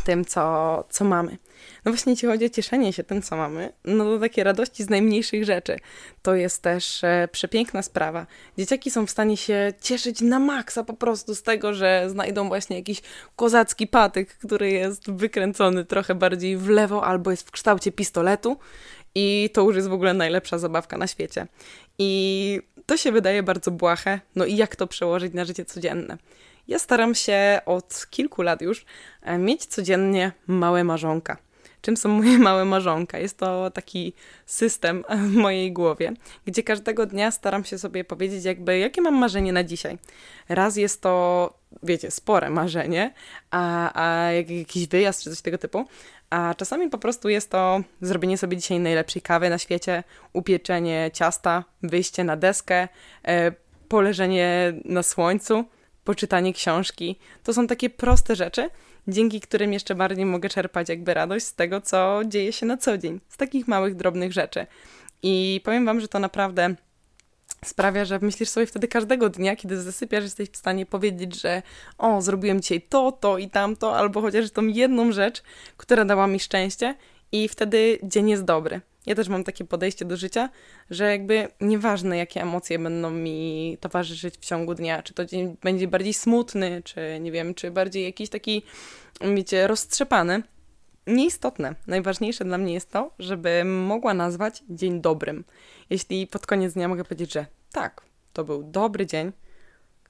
tym, 0.04 0.24
co, 0.24 0.84
co 0.90 1.04
mamy. 1.04 1.38
No 1.84 1.92
właśnie, 1.92 2.12
jeśli 2.12 2.28
chodzi 2.28 2.44
o 2.44 2.48
cieszenie 2.48 2.92
się 2.92 3.04
tym, 3.04 3.22
co 3.22 3.36
mamy, 3.36 3.72
no 3.84 4.04
to 4.04 4.18
takie 4.18 4.44
radości 4.44 4.84
z 4.84 4.90
najmniejszych 4.90 5.44
rzeczy. 5.44 5.76
To 6.22 6.34
jest 6.34 6.62
też 6.62 7.04
e, 7.04 7.28
przepiękna 7.32 7.82
sprawa. 7.82 8.26
Dzieciaki 8.58 8.90
są 8.90 9.06
w 9.06 9.10
stanie 9.10 9.36
się 9.36 9.72
cieszyć 9.80 10.20
na 10.20 10.38
maksa 10.38 10.84
po 10.84 10.94
prostu 10.94 11.34
z 11.34 11.42
tego, 11.42 11.74
że 11.74 12.04
znajdą 12.10 12.48
właśnie 12.48 12.76
jakiś 12.76 13.02
kozacki 13.36 13.86
patyk, 13.86 14.34
który 14.34 14.70
jest 14.70 15.10
wykręcony 15.10 15.84
trochę 15.84 16.14
bardziej 16.14 16.56
w 16.56 16.68
lewo 16.68 17.04
albo 17.04 17.30
jest 17.30 17.48
w 17.48 17.50
kształcie 17.50 17.92
pistoletu 17.92 18.56
i 19.14 19.50
to 19.52 19.62
już 19.62 19.76
jest 19.76 19.88
w 19.88 19.92
ogóle 19.92 20.14
najlepsza 20.14 20.58
zabawka 20.58 20.98
na 20.98 21.06
świecie. 21.06 21.46
I 21.98 22.60
to 22.86 22.96
się 22.96 23.12
wydaje 23.12 23.42
bardzo 23.42 23.70
błahe, 23.70 24.20
no 24.36 24.44
i 24.44 24.56
jak 24.56 24.76
to 24.76 24.86
przełożyć 24.86 25.34
na 25.34 25.44
życie 25.44 25.64
codzienne? 25.64 26.18
Ja 26.68 26.78
staram 26.78 27.14
się 27.14 27.60
od 27.66 28.06
kilku 28.10 28.42
lat 28.42 28.62
już 28.62 28.84
e, 29.22 29.38
mieć 29.38 29.66
codziennie 29.66 30.32
małe 30.46 30.84
marzonka. 30.84 31.36
Czym 31.80 31.96
są 31.96 32.08
moje 32.08 32.38
małe 32.48 32.64
marzonka? 32.64 33.18
Jest 33.18 33.38
to 33.38 33.70
taki 33.70 34.12
system 34.46 35.04
w 35.08 35.34
mojej 35.34 35.72
głowie, 35.72 36.12
gdzie 36.46 36.62
każdego 36.62 37.06
dnia 37.06 37.30
staram 37.30 37.64
się 37.64 37.78
sobie 37.78 38.04
powiedzieć, 38.04 38.44
jakby, 38.44 38.78
jakie 38.78 39.02
mam 39.02 39.14
marzenie 39.14 39.52
na 39.52 39.64
dzisiaj. 39.64 39.98
Raz 40.48 40.76
jest 40.76 41.00
to, 41.00 41.54
wiecie, 41.82 42.10
spore 42.10 42.50
marzenie, 42.50 43.12
a, 43.50 43.90
a 44.02 44.32
jakiś 44.32 44.86
wyjazd 44.86 45.22
czy 45.22 45.30
coś 45.30 45.40
tego 45.40 45.58
typu, 45.58 45.84
a 46.30 46.54
czasami 46.54 46.90
po 46.90 46.98
prostu 46.98 47.28
jest 47.28 47.50
to 47.50 47.80
zrobienie 48.00 48.38
sobie 48.38 48.56
dzisiaj 48.56 48.80
najlepszej 48.80 49.22
kawy 49.22 49.50
na 49.50 49.58
świecie, 49.58 50.04
upieczenie 50.32 51.10
ciasta, 51.12 51.64
wyjście 51.82 52.24
na 52.24 52.36
deskę, 52.36 52.88
e, 53.24 53.52
poleżenie 53.88 54.72
na 54.84 55.02
słońcu, 55.02 55.64
poczytanie 56.04 56.52
książki. 56.52 57.18
To 57.42 57.54
są 57.54 57.66
takie 57.66 57.90
proste 57.90 58.36
rzeczy, 58.36 58.70
dzięki 59.08 59.40
którym 59.40 59.72
jeszcze 59.72 59.94
bardziej 59.94 60.26
mogę 60.26 60.48
czerpać 60.48 60.88
jakby 60.88 61.14
radość 61.14 61.46
z 61.46 61.54
tego, 61.54 61.80
co 61.80 62.20
dzieje 62.26 62.52
się 62.52 62.66
na 62.66 62.76
co 62.76 62.98
dzień, 62.98 63.20
z 63.28 63.36
takich 63.36 63.68
małych, 63.68 63.94
drobnych 63.94 64.32
rzeczy. 64.32 64.66
I 65.22 65.60
powiem 65.64 65.86
Wam, 65.86 66.00
że 66.00 66.08
to 66.08 66.18
naprawdę 66.18 66.74
sprawia, 67.64 68.04
że 68.04 68.18
myślisz 68.22 68.48
sobie 68.48 68.66
wtedy 68.66 68.88
każdego 68.88 69.28
dnia, 69.28 69.56
kiedy 69.56 69.82
zasypiasz, 69.82 70.24
jesteś 70.24 70.48
w 70.50 70.56
stanie 70.56 70.86
powiedzieć, 70.86 71.40
że 71.40 71.62
o, 71.98 72.22
zrobiłem 72.22 72.60
dzisiaj 72.60 72.82
to, 72.82 73.12
to 73.12 73.38
i 73.38 73.50
tamto, 73.50 73.96
albo 73.96 74.20
chociaż 74.20 74.50
tą 74.50 74.66
jedną 74.66 75.12
rzecz, 75.12 75.42
która 75.76 76.04
dała 76.04 76.26
mi 76.26 76.40
szczęście 76.40 76.94
i 77.32 77.48
wtedy 77.48 77.98
dzień 78.02 78.30
jest 78.30 78.44
dobry. 78.44 78.80
Ja 79.06 79.14
też 79.14 79.28
mam 79.28 79.44
takie 79.44 79.64
podejście 79.64 80.04
do 80.04 80.16
życia, 80.16 80.50
że 80.90 81.10
jakby 81.10 81.48
nieważne, 81.60 82.16
jakie 82.18 82.42
emocje 82.42 82.78
będą 82.78 83.10
mi 83.10 83.78
towarzyszyć 83.80 84.34
w 84.34 84.44
ciągu 84.44 84.74
dnia, 84.74 85.02
czy 85.02 85.14
to 85.14 85.24
dzień 85.24 85.56
będzie 85.62 85.88
bardziej 85.88 86.14
smutny, 86.14 86.82
czy 86.84 87.18
nie 87.20 87.32
wiem, 87.32 87.54
czy 87.54 87.70
bardziej 87.70 88.04
jakiś 88.04 88.28
taki, 88.28 88.62
wiecie, 89.20 89.66
roztrzepany, 89.66 90.42
nieistotne. 91.06 91.74
Najważniejsze 91.86 92.44
dla 92.44 92.58
mnie 92.58 92.74
jest 92.74 92.90
to, 92.90 93.10
żebym 93.18 93.84
mogła 93.84 94.14
nazwać 94.14 94.64
dzień 94.70 95.00
dobrym. 95.00 95.44
Jeśli 95.90 96.26
pod 96.26 96.46
koniec 96.46 96.72
dnia 96.72 96.88
mogę 96.88 97.04
powiedzieć, 97.04 97.32
że 97.32 97.46
tak, 97.72 98.02
to 98.32 98.44
był 98.44 98.62
dobry 98.62 99.06
dzień, 99.06 99.32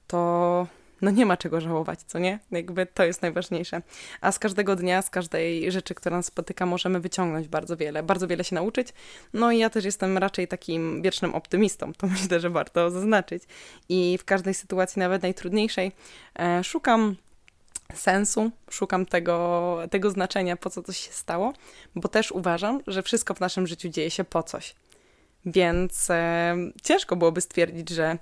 to 0.07 0.67
no 1.01 1.11
nie 1.11 1.25
ma 1.25 1.37
czego 1.37 1.61
żałować, 1.61 1.99
co 2.03 2.19
nie? 2.19 2.39
Jakby 2.51 2.85
to 2.85 3.03
jest 3.03 3.21
najważniejsze. 3.21 3.81
A 4.21 4.31
z 4.31 4.39
każdego 4.39 4.75
dnia, 4.75 5.01
z 5.01 5.09
każdej 5.09 5.71
rzeczy, 5.71 5.95
która 5.95 6.17
nas 6.17 6.25
spotyka, 6.25 6.65
możemy 6.65 6.99
wyciągnąć 6.99 7.47
bardzo 7.47 7.77
wiele, 7.77 8.03
bardzo 8.03 8.27
wiele 8.27 8.43
się 8.43 8.55
nauczyć. 8.55 8.87
No 9.33 9.51
i 9.51 9.57
ja 9.57 9.69
też 9.69 9.85
jestem 9.85 10.17
raczej 10.17 10.47
takim 10.47 11.01
wiecznym 11.01 11.35
optymistą, 11.35 11.93
to 11.93 12.07
myślę, 12.21 12.39
że 12.39 12.49
warto 12.49 12.91
zaznaczyć. 12.91 13.43
I 13.89 14.17
w 14.17 14.25
każdej 14.25 14.53
sytuacji, 14.53 14.99
nawet 14.99 15.21
najtrudniejszej, 15.21 15.91
e, 16.39 16.63
szukam 16.63 17.15
sensu, 17.93 18.51
szukam 18.69 19.05
tego, 19.05 19.77
tego 19.91 20.11
znaczenia, 20.11 20.57
po 20.57 20.69
co 20.69 20.83
coś 20.83 20.97
się 20.97 21.11
stało, 21.11 21.53
bo 21.95 22.07
też 22.07 22.31
uważam, 22.31 22.81
że 22.87 23.03
wszystko 23.03 23.33
w 23.33 23.39
naszym 23.39 23.67
życiu 23.67 23.89
dzieje 23.89 24.11
się 24.11 24.23
po 24.23 24.43
coś. 24.43 24.75
Więc 25.45 26.09
e, 26.09 26.55
ciężko 26.83 27.15
byłoby 27.15 27.41
stwierdzić, 27.41 27.89
że 27.89 28.17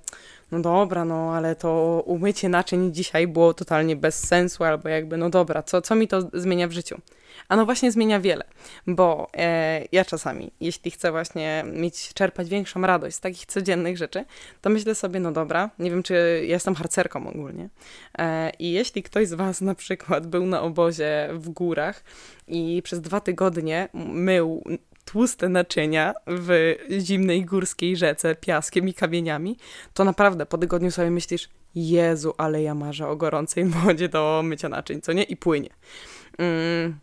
no 0.52 0.60
dobra, 0.60 1.04
no 1.04 1.34
ale 1.34 1.56
to 1.56 2.02
umycie 2.06 2.48
naczyń 2.48 2.92
dzisiaj 2.92 3.28
było 3.28 3.54
totalnie 3.54 3.96
bez 3.96 4.18
sensu, 4.18 4.64
albo 4.64 4.88
jakby, 4.88 5.16
no 5.16 5.30
dobra, 5.30 5.62
co, 5.62 5.82
co 5.82 5.94
mi 5.94 6.08
to 6.08 6.30
zmienia 6.32 6.68
w 6.68 6.72
życiu? 6.72 7.00
A 7.48 7.56
no 7.56 7.64
właśnie 7.64 7.92
zmienia 7.92 8.20
wiele, 8.20 8.44
bo 8.86 9.30
e, 9.36 9.84
ja 9.92 10.04
czasami, 10.04 10.50
jeśli 10.60 10.90
chcę 10.90 11.10
właśnie 11.10 11.64
mieć, 11.72 12.14
czerpać 12.14 12.48
większą 12.48 12.80
radość 12.80 13.16
z 13.16 13.20
takich 13.20 13.46
codziennych 13.46 13.96
rzeczy, 13.96 14.24
to 14.60 14.70
myślę 14.70 14.94
sobie, 14.94 15.20
no 15.20 15.32
dobra, 15.32 15.70
nie 15.78 15.90
wiem, 15.90 16.02
czy 16.02 16.14
ja 16.42 16.54
jestem 16.54 16.74
harcerką 16.74 17.28
ogólnie 17.28 17.68
e, 18.18 18.50
i 18.58 18.72
jeśli 18.72 19.02
ktoś 19.02 19.28
z 19.28 19.34
Was 19.34 19.60
na 19.60 19.74
przykład 19.74 20.26
był 20.26 20.46
na 20.46 20.62
obozie 20.62 21.28
w 21.32 21.48
górach 21.48 22.04
i 22.48 22.82
przez 22.84 23.00
dwa 23.00 23.20
tygodnie 23.20 23.88
mył 23.94 24.64
tłuste 25.04 25.48
naczynia 25.48 26.14
w 26.26 26.74
zimnej 26.98 27.44
górskiej 27.44 27.96
rzece 27.96 28.34
piaskiem 28.34 28.88
i 28.88 28.94
kamieniami, 28.94 29.56
to 29.94 30.04
naprawdę 30.04 30.46
po 30.46 30.58
tygodniu 30.58 30.90
sobie 30.90 31.10
myślisz, 31.10 31.48
Jezu, 31.74 32.34
ale 32.38 32.62
ja 32.62 32.74
marzę 32.74 33.08
o 33.08 33.16
gorącej 33.16 33.64
wodzie 33.64 34.08
do 34.08 34.42
mycia 34.44 34.68
naczyń, 34.68 35.00
co 35.00 35.12
nie? 35.12 35.22
I 35.22 35.36
płynie. 35.36 35.70
Mm, 36.38 36.98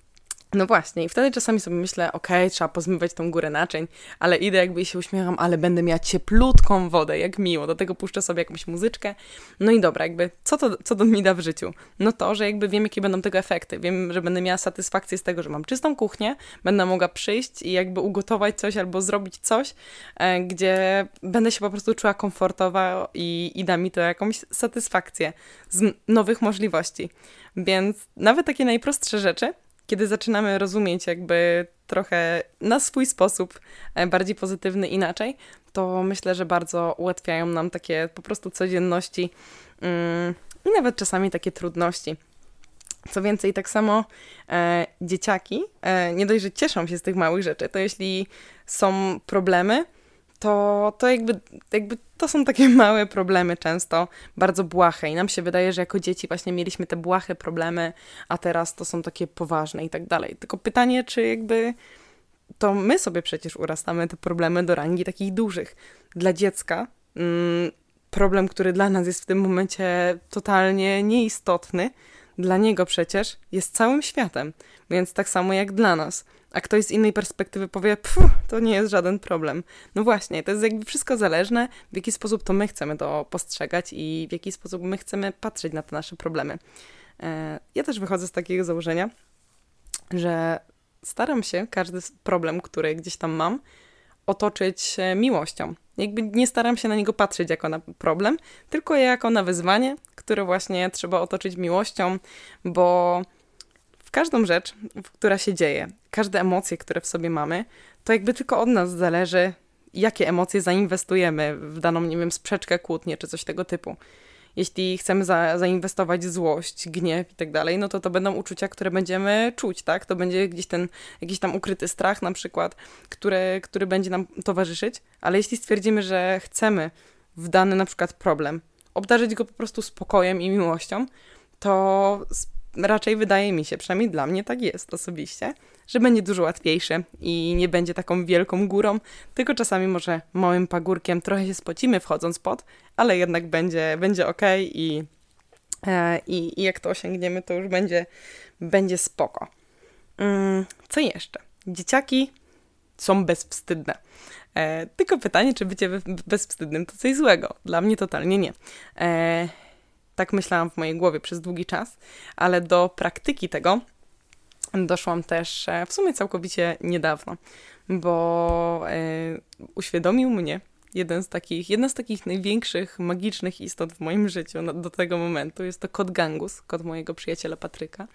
no 0.54 0.66
właśnie, 0.66 1.04
i 1.04 1.10
wtedy 1.10 1.32
czasami 1.32 1.60
sobie 1.60 1.76
myślę, 1.76 2.12
okay, 2.12 2.50
trzeba 2.50 2.68
pozmywać 2.68 3.14
tą 3.14 3.32
górę 3.32 3.50
naczyń, 3.50 3.88
ale 4.20 4.38
idę 4.38 4.58
jakby 4.58 4.86
się 4.86 5.00
uśmiecham, 5.00 5.36
ale 5.40 5.58
będę 5.58 5.84
miała 5.84 6.00
cieplutką 6.00 6.90
wodę, 6.90 7.20
jak 7.20 7.40
miło. 7.40 7.68
Do 7.68 7.76
tego 7.76 7.96
puszczę 7.96 8.22
sobie 8.22 8.42
jakąś 8.42 8.68
muzyczkę. 8.68 9.16
No 9.60 9.72
i 9.72 9.82
dobra, 9.82 10.06
jakby 10.06 10.30
co 10.44 10.58
to, 10.58 10.78
co 10.84 10.96
to 10.96 11.06
mi 11.06 11.24
da 11.24 11.34
w 11.34 11.40
życiu? 11.40 11.74
No 12.00 12.12
to, 12.12 12.36
że 12.36 12.46
jakby 12.46 12.68
wiem, 12.68 12.84
jakie 12.84 13.02
będą 13.02 13.22
tego 13.22 13.38
efekty. 13.38 13.80
Wiem, 13.80 14.14
że 14.14 14.22
będę 14.22 14.42
miała 14.42 14.58
satysfakcję 14.58 15.18
z 15.18 15.24
tego, 15.24 15.44
że 15.44 15.50
mam 15.50 15.66
czystą 15.66 15.96
kuchnię, 15.96 16.36
będę 16.64 16.86
mogła 16.86 17.10
przyjść 17.10 17.62
i 17.62 17.72
jakby 17.72 18.02
ugotować 18.02 18.60
coś 18.60 18.78
albo 18.78 19.02
zrobić 19.02 19.38
coś, 19.38 19.76
e, 20.18 20.42
gdzie 20.42 21.08
będę 21.24 21.52
się 21.52 21.60
po 21.60 21.70
prostu 21.70 21.96
czuła 21.96 22.14
komfortowo 22.14 23.10
i, 23.14 23.52
i 23.56 23.66
da 23.66 23.78
mi 23.78 23.92
to 23.92 24.02
jakąś 24.02 24.46
satysfakcję 24.52 25.34
z 25.70 25.96
nowych 26.08 26.42
możliwości. 26.42 27.10
Więc 27.56 27.98
nawet 28.18 28.46
takie 28.46 28.66
najprostsze 28.66 29.20
rzeczy 29.20 29.54
kiedy 29.88 30.08
zaczynamy 30.08 30.58
rozumieć 30.58 31.08
jakby 31.08 31.68
trochę 31.88 32.44
na 32.62 32.80
swój 32.80 33.06
sposób 33.06 33.60
e, 33.96 34.08
bardziej 34.08 34.36
pozytywny 34.36 34.88
inaczej, 34.88 35.38
to 35.74 36.04
myślę, 36.04 36.36
że 36.36 36.46
bardzo 36.46 36.96
ułatwiają 36.98 37.46
nam 37.46 37.70
takie 37.70 38.10
po 38.16 38.22
prostu 38.22 38.52
codzienności 38.52 39.30
mm, 39.82 40.36
i 40.66 40.70
nawet 40.76 40.96
czasami 40.96 41.32
takie 41.32 41.52
trudności. 41.52 42.16
Co 43.10 43.22
więcej, 43.22 43.54
tak 43.54 43.70
samo 43.70 44.06
e, 44.50 44.88
dzieciaki 45.02 45.64
e, 45.82 46.14
nie 46.14 46.26
dość, 46.26 46.44
że 46.44 46.52
cieszą 46.52 46.88
się 46.88 46.98
z 46.98 47.02
tych 47.02 47.16
małych 47.16 47.44
rzeczy, 47.44 47.70
to 47.70 47.80
jeśli 47.80 48.28
są 48.66 49.20
problemy, 49.26 49.86
to, 50.42 50.94
to 50.98 51.10
jakby, 51.10 51.40
jakby 51.72 51.98
to 52.18 52.28
są 52.28 52.46
takie 52.46 52.70
małe 52.84 53.06
problemy 53.06 53.58
często, 53.58 54.08
bardzo 54.38 54.64
błahe 54.64 55.10
i 55.10 55.16
nam 55.16 55.30
się 55.30 55.42
wydaje, 55.42 55.74
że 55.74 55.82
jako 55.82 56.00
dzieci 56.00 56.28
właśnie 56.28 56.54
mieliśmy 56.54 56.88
te 56.88 56.96
błahe 56.96 57.36
problemy, 57.36 57.94
a 58.30 58.38
teraz 58.38 58.76
to 58.76 58.86
są 58.86 59.02
takie 59.02 59.28
poważne 59.28 59.86
i 59.86 59.90
tak 59.90 60.08
dalej. 60.08 60.36
Tylko 60.40 60.58
pytanie, 60.58 61.04
czy 61.04 61.28
jakby 61.28 61.74
to 62.58 62.74
my 62.74 63.00
sobie 63.00 63.22
przecież 63.22 63.56
urastamy 63.58 64.08
te 64.08 64.18
problemy 64.18 64.64
do 64.64 64.76
rangi 64.76 65.04
takich 65.04 65.34
dużych. 65.34 65.76
Dla 66.16 66.34
dziecka 66.34 66.88
mm, 67.16 67.72
problem, 68.10 68.48
który 68.48 68.74
dla 68.74 68.90
nas 68.90 69.08
jest 69.08 69.24
w 69.24 69.26
tym 69.26 69.40
momencie 69.40 70.20
totalnie 70.30 71.04
nieistotny, 71.04 71.90
dla 72.38 72.58
niego 72.58 72.86
przecież 72.86 73.38
jest 73.52 73.76
całym 73.76 74.02
światem, 74.02 74.54
więc 74.90 75.14
tak 75.14 75.30
samo 75.30 75.54
jak 75.54 75.72
dla 75.72 75.96
nas 75.96 76.26
a 76.52 76.62
ktoś 76.62 76.86
z 76.86 76.92
innej 76.92 77.14
perspektywy 77.14 77.68
powie, 77.68 77.98
to 78.48 78.60
nie 78.60 78.74
jest 78.74 78.92
żaden 78.92 79.20
problem. 79.20 79.64
No 79.96 80.04
właśnie, 80.04 80.44
to 80.44 80.52
jest 80.52 80.64
jakby 80.64 80.86
wszystko 80.86 81.18
zależne, 81.18 81.68
w 81.92 81.96
jaki 81.96 82.12
sposób 82.12 82.44
to 82.44 82.54
my 82.54 82.68
chcemy 82.68 82.98
to 82.98 83.26
postrzegać 83.30 83.90
i 83.92 84.28
w 84.30 84.34
jaki 84.34 84.52
sposób 84.52 84.82
my 84.82 84.98
chcemy 84.98 85.34
patrzeć 85.40 85.74
na 85.74 85.84
te 85.84 85.96
nasze 85.96 86.16
problemy. 86.16 86.60
E, 87.24 87.60
ja 87.76 87.84
też 87.84 88.00
wychodzę 88.00 88.28
z 88.28 88.32
takiego 88.32 88.64
założenia, 88.64 89.10
że 90.12 90.60
staram 91.06 91.44
się 91.44 91.68
każdy 91.70 92.00
problem, 92.24 92.62
który 92.62 92.96
gdzieś 92.96 93.18
tam 93.18 93.32
mam, 93.32 93.60
otoczyć 94.26 94.98
miłością. 95.16 95.76
Jakby 95.98 96.22
nie 96.22 96.48
staram 96.48 96.78
się 96.78 96.88
na 96.88 96.96
niego 96.96 97.14
patrzeć 97.14 97.50
jako 97.50 97.70
na 97.70 97.80
problem, 97.80 98.38
tylko 98.70 98.96
jako 98.96 99.30
na 99.30 99.44
wyzwanie, 99.44 99.96
które 100.16 100.46
właśnie 100.46 100.90
trzeba 100.90 101.20
otoczyć 101.20 101.58
miłością, 101.58 102.20
bo 102.66 103.22
każdą 104.12 104.46
rzecz, 104.46 104.74
która 105.14 105.38
się 105.38 105.54
dzieje, 105.54 105.88
każde 106.12 106.40
emocje, 106.40 106.78
które 106.78 107.02
w 107.02 107.08
sobie 107.08 107.30
mamy, 107.30 107.66
to 108.04 108.14
jakby 108.14 108.34
tylko 108.34 108.60
od 108.60 108.70
nas 108.70 108.92
zależy, 108.92 109.54
jakie 109.94 110.28
emocje 110.28 110.62
zainwestujemy 110.62 111.58
w 111.58 111.80
daną, 111.80 112.02
nie 112.02 112.18
wiem, 112.18 112.32
sprzeczkę, 112.32 112.80
kłótnię 112.80 113.18
czy 113.18 113.28
coś 113.28 113.44
tego 113.44 113.66
typu. 113.66 113.96
Jeśli 114.56 114.98
chcemy 114.98 115.26
za, 115.26 115.58
zainwestować 115.58 116.24
złość, 116.24 116.90
gniew 116.90 117.32
i 117.32 117.36
tak 117.36 117.52
dalej, 117.52 117.78
no 117.78 117.90
to 117.90 118.00
to 118.00 118.10
będą 118.10 118.34
uczucia, 118.34 118.68
które 118.68 118.92
będziemy 118.92 119.54
czuć, 119.56 119.84
tak? 119.84 120.06
To 120.06 120.16
będzie 120.16 120.48
gdzieś 120.48 120.68
ten 120.68 120.88
jakiś 121.22 121.40
tam 121.40 121.56
ukryty 121.56 121.88
strach 121.88 122.22
na 122.22 122.32
przykład, 122.32 122.76
który, 123.10 123.62
który 123.64 123.88
będzie 123.88 124.10
nam 124.10 124.28
towarzyszyć, 124.46 125.02
ale 125.22 125.38
jeśli 125.38 125.58
stwierdzimy, 125.58 126.04
że 126.04 126.40
chcemy 126.44 126.92
w 127.38 127.48
dany 127.48 127.76
na 127.76 127.86
przykład 127.86 128.14
problem 128.14 128.62
obdarzyć 128.94 129.36
go 129.36 129.46
po 129.46 129.54
prostu 129.54 129.82
spokojem 129.82 130.42
i 130.42 130.50
miłością, 130.50 131.06
to 131.60 132.26
raczej 132.78 133.16
wydaje 133.16 133.54
mi 133.54 133.66
się, 133.66 133.78
przynajmniej 133.78 134.10
dla 134.10 134.28
mnie 134.28 134.44
tak 134.44 134.62
jest 134.62 134.94
osobiście, 134.94 135.54
że 135.88 136.00
będzie 136.00 136.22
dużo 136.22 136.44
łatwiejsze 136.44 137.04
i 137.20 137.56
nie 137.58 137.70
będzie 137.70 137.94
taką 137.94 138.26
wielką 138.26 138.68
górą, 138.68 139.00
tylko 139.34 139.56
czasami 139.56 139.88
może 139.88 140.22
małym 140.34 140.68
pagórkiem 140.68 141.22
trochę 141.22 141.48
się 141.48 141.54
spocimy 141.54 142.00
wchodząc 142.00 142.40
pod, 142.40 142.64
ale 142.96 143.18
jednak 143.18 143.48
będzie, 143.48 143.98
będzie 144.00 144.28
ok 144.28 144.42
i, 144.60 145.04
e, 145.88 146.20
i, 146.28 146.60
i 146.60 146.64
jak 146.64 146.80
to 146.80 146.90
osiągniemy, 146.90 147.42
to 147.42 147.54
już 147.54 147.68
będzie, 147.68 148.06
będzie 148.62 148.98
spoko. 148.98 149.48
Mm, 150.18 150.66
co 150.90 151.00
jeszcze? 151.00 151.40
Dzieciaki 151.68 152.32
są 152.98 153.26
bezwstydne. 153.26 153.98
E, 154.56 154.86
tylko 154.86 155.18
pytanie, 155.18 155.54
czy 155.54 155.66
bycie 155.66 155.90
bezwstydnym 156.28 156.86
to 156.86 156.98
coś 156.98 157.16
złego. 157.16 157.56
Dla 157.66 157.82
mnie 157.82 157.98
totalnie 157.98 158.38
nie. 158.38 158.54
Tak 160.22 160.34
myślałam 160.34 160.70
w 160.70 160.78
mojej 160.78 160.96
głowie 160.96 161.20
przez 161.20 161.42
długi 161.42 161.66
czas, 161.66 161.98
ale 162.36 162.62
do 162.62 162.90
praktyki 162.96 163.50
tego 163.50 163.80
doszłam 164.74 165.24
też 165.24 165.70
e, 165.70 165.86
w 165.86 165.94
sumie 165.94 166.14
całkowicie 166.14 166.78
niedawno, 166.82 167.38
bo 167.90 168.84
e, 168.88 168.94
uświadomił 169.76 170.30
mnie 170.30 170.62
jeden 170.94 171.24
z 171.24 171.28
takich, 171.28 171.70
jedna 171.70 171.90
z 171.90 171.94
takich 171.94 172.26
największych 172.26 173.00
magicznych 173.00 173.62
istot 173.62 173.94
w 173.94 174.00
moim 174.00 174.30
życiu 174.30 174.62
no, 174.62 174.74
do 174.74 174.90
tego 174.90 175.18
momentu. 175.18 175.64
Jest 175.64 175.80
to 175.80 175.90
kot 175.90 176.12
Gangus, 176.12 176.62
kot 176.62 176.84
mojego 176.84 177.14
przyjaciela 177.14 177.58
Patryka. 177.58 178.08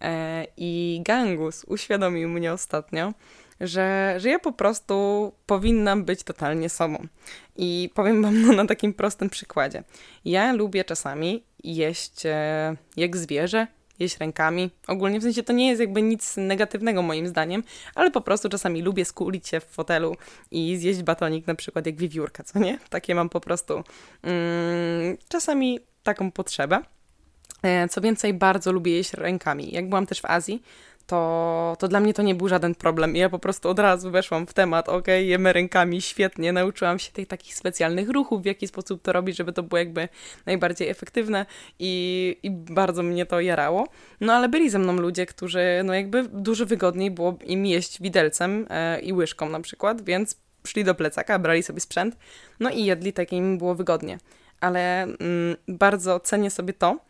E, 0.00 0.46
I 0.56 1.00
Gangus 1.04 1.64
uświadomił 1.64 2.28
mnie 2.28 2.52
ostatnio, 2.52 3.12
że, 3.60 4.14
że 4.18 4.28
ja 4.28 4.38
po 4.38 4.52
prostu 4.52 5.32
powinnam 5.46 6.04
być 6.04 6.22
totalnie 6.22 6.68
sobą. 6.68 7.06
I 7.56 7.90
powiem 7.94 8.22
Wam 8.22 8.42
no, 8.42 8.52
na 8.52 8.66
takim 8.66 8.94
prostym 8.94 9.30
przykładzie. 9.30 9.82
Ja 10.24 10.52
lubię 10.52 10.84
czasami 10.84 11.42
jeść 11.64 12.26
e, 12.26 12.76
jak 12.96 13.16
zwierzę, 13.16 13.66
jeść 13.98 14.18
rękami. 14.18 14.70
Ogólnie 14.86 15.20
w 15.20 15.22
sensie 15.22 15.42
to 15.42 15.52
nie 15.52 15.68
jest 15.68 15.80
jakby 15.80 16.02
nic 16.02 16.36
negatywnego 16.36 17.02
moim 17.02 17.28
zdaniem, 17.28 17.62
ale 17.94 18.10
po 18.10 18.20
prostu 18.20 18.48
czasami 18.48 18.82
lubię 18.82 19.04
skulić 19.04 19.48
się 19.48 19.60
w 19.60 19.64
fotelu 19.64 20.16
i 20.50 20.76
zjeść 20.76 21.02
batonik 21.02 21.46
na 21.46 21.54
przykład 21.54 21.86
jak 21.86 21.96
wiewiórka, 21.96 22.42
co 22.44 22.58
nie? 22.58 22.78
Takie 22.90 23.14
mam 23.14 23.28
po 23.28 23.40
prostu 23.40 23.74
mm, 24.22 25.16
czasami 25.28 25.80
taką 26.02 26.32
potrzebę. 26.32 26.82
E, 27.62 27.88
co 27.88 28.00
więcej, 28.00 28.34
bardzo 28.34 28.72
lubię 28.72 28.92
jeść 28.92 29.14
rękami. 29.14 29.72
Jak 29.72 29.88
byłam 29.88 30.06
też 30.06 30.20
w 30.20 30.24
Azji, 30.24 30.62
to, 31.08 31.76
to 31.78 31.88
dla 31.88 32.00
mnie 32.00 32.14
to 32.14 32.22
nie 32.22 32.34
był 32.34 32.48
żaden 32.48 32.74
problem. 32.74 33.16
Ja 33.16 33.28
po 33.28 33.38
prostu 33.38 33.68
od 33.68 33.78
razu 33.78 34.10
weszłam 34.10 34.46
w 34.46 34.54
temat, 34.54 34.88
ok, 34.88 35.06
jemy 35.20 35.52
rękami, 35.52 36.02
świetnie, 36.02 36.52
nauczyłam 36.52 36.98
się 36.98 37.12
tych 37.12 37.28
takich 37.28 37.54
specjalnych 37.54 38.08
ruchów, 38.08 38.42
w 38.42 38.44
jaki 38.44 38.68
sposób 38.68 39.02
to 39.02 39.12
robić, 39.12 39.36
żeby 39.36 39.52
to 39.52 39.62
było 39.62 39.78
jakby 39.78 40.08
najbardziej 40.46 40.88
efektywne 40.88 41.46
i, 41.78 42.36
i 42.42 42.50
bardzo 42.50 43.02
mnie 43.02 43.26
to 43.26 43.40
jarało. 43.40 43.88
No 44.20 44.32
ale 44.32 44.48
byli 44.48 44.70
ze 44.70 44.78
mną 44.78 44.92
ludzie, 44.92 45.26
którzy 45.26 45.82
no 45.84 45.94
jakby 45.94 46.22
dużo 46.22 46.66
wygodniej 46.66 47.10
było 47.10 47.38
im 47.44 47.66
jeść 47.66 48.02
widelcem 48.02 48.66
e, 48.70 49.00
i 49.00 49.12
łyżką 49.12 49.48
na 49.48 49.60
przykład, 49.60 50.02
więc 50.02 50.36
szli 50.66 50.84
do 50.84 50.94
plecaka, 50.94 51.38
brali 51.38 51.62
sobie 51.62 51.80
sprzęt, 51.80 52.16
no 52.60 52.70
i 52.70 52.84
jedli 52.84 53.12
tak, 53.12 53.32
im 53.32 53.58
było 53.58 53.74
wygodnie. 53.74 54.18
Ale 54.60 55.02
mm, 55.02 55.16
bardzo 55.68 56.20
cenię 56.20 56.50
sobie 56.50 56.72
to, 56.72 57.07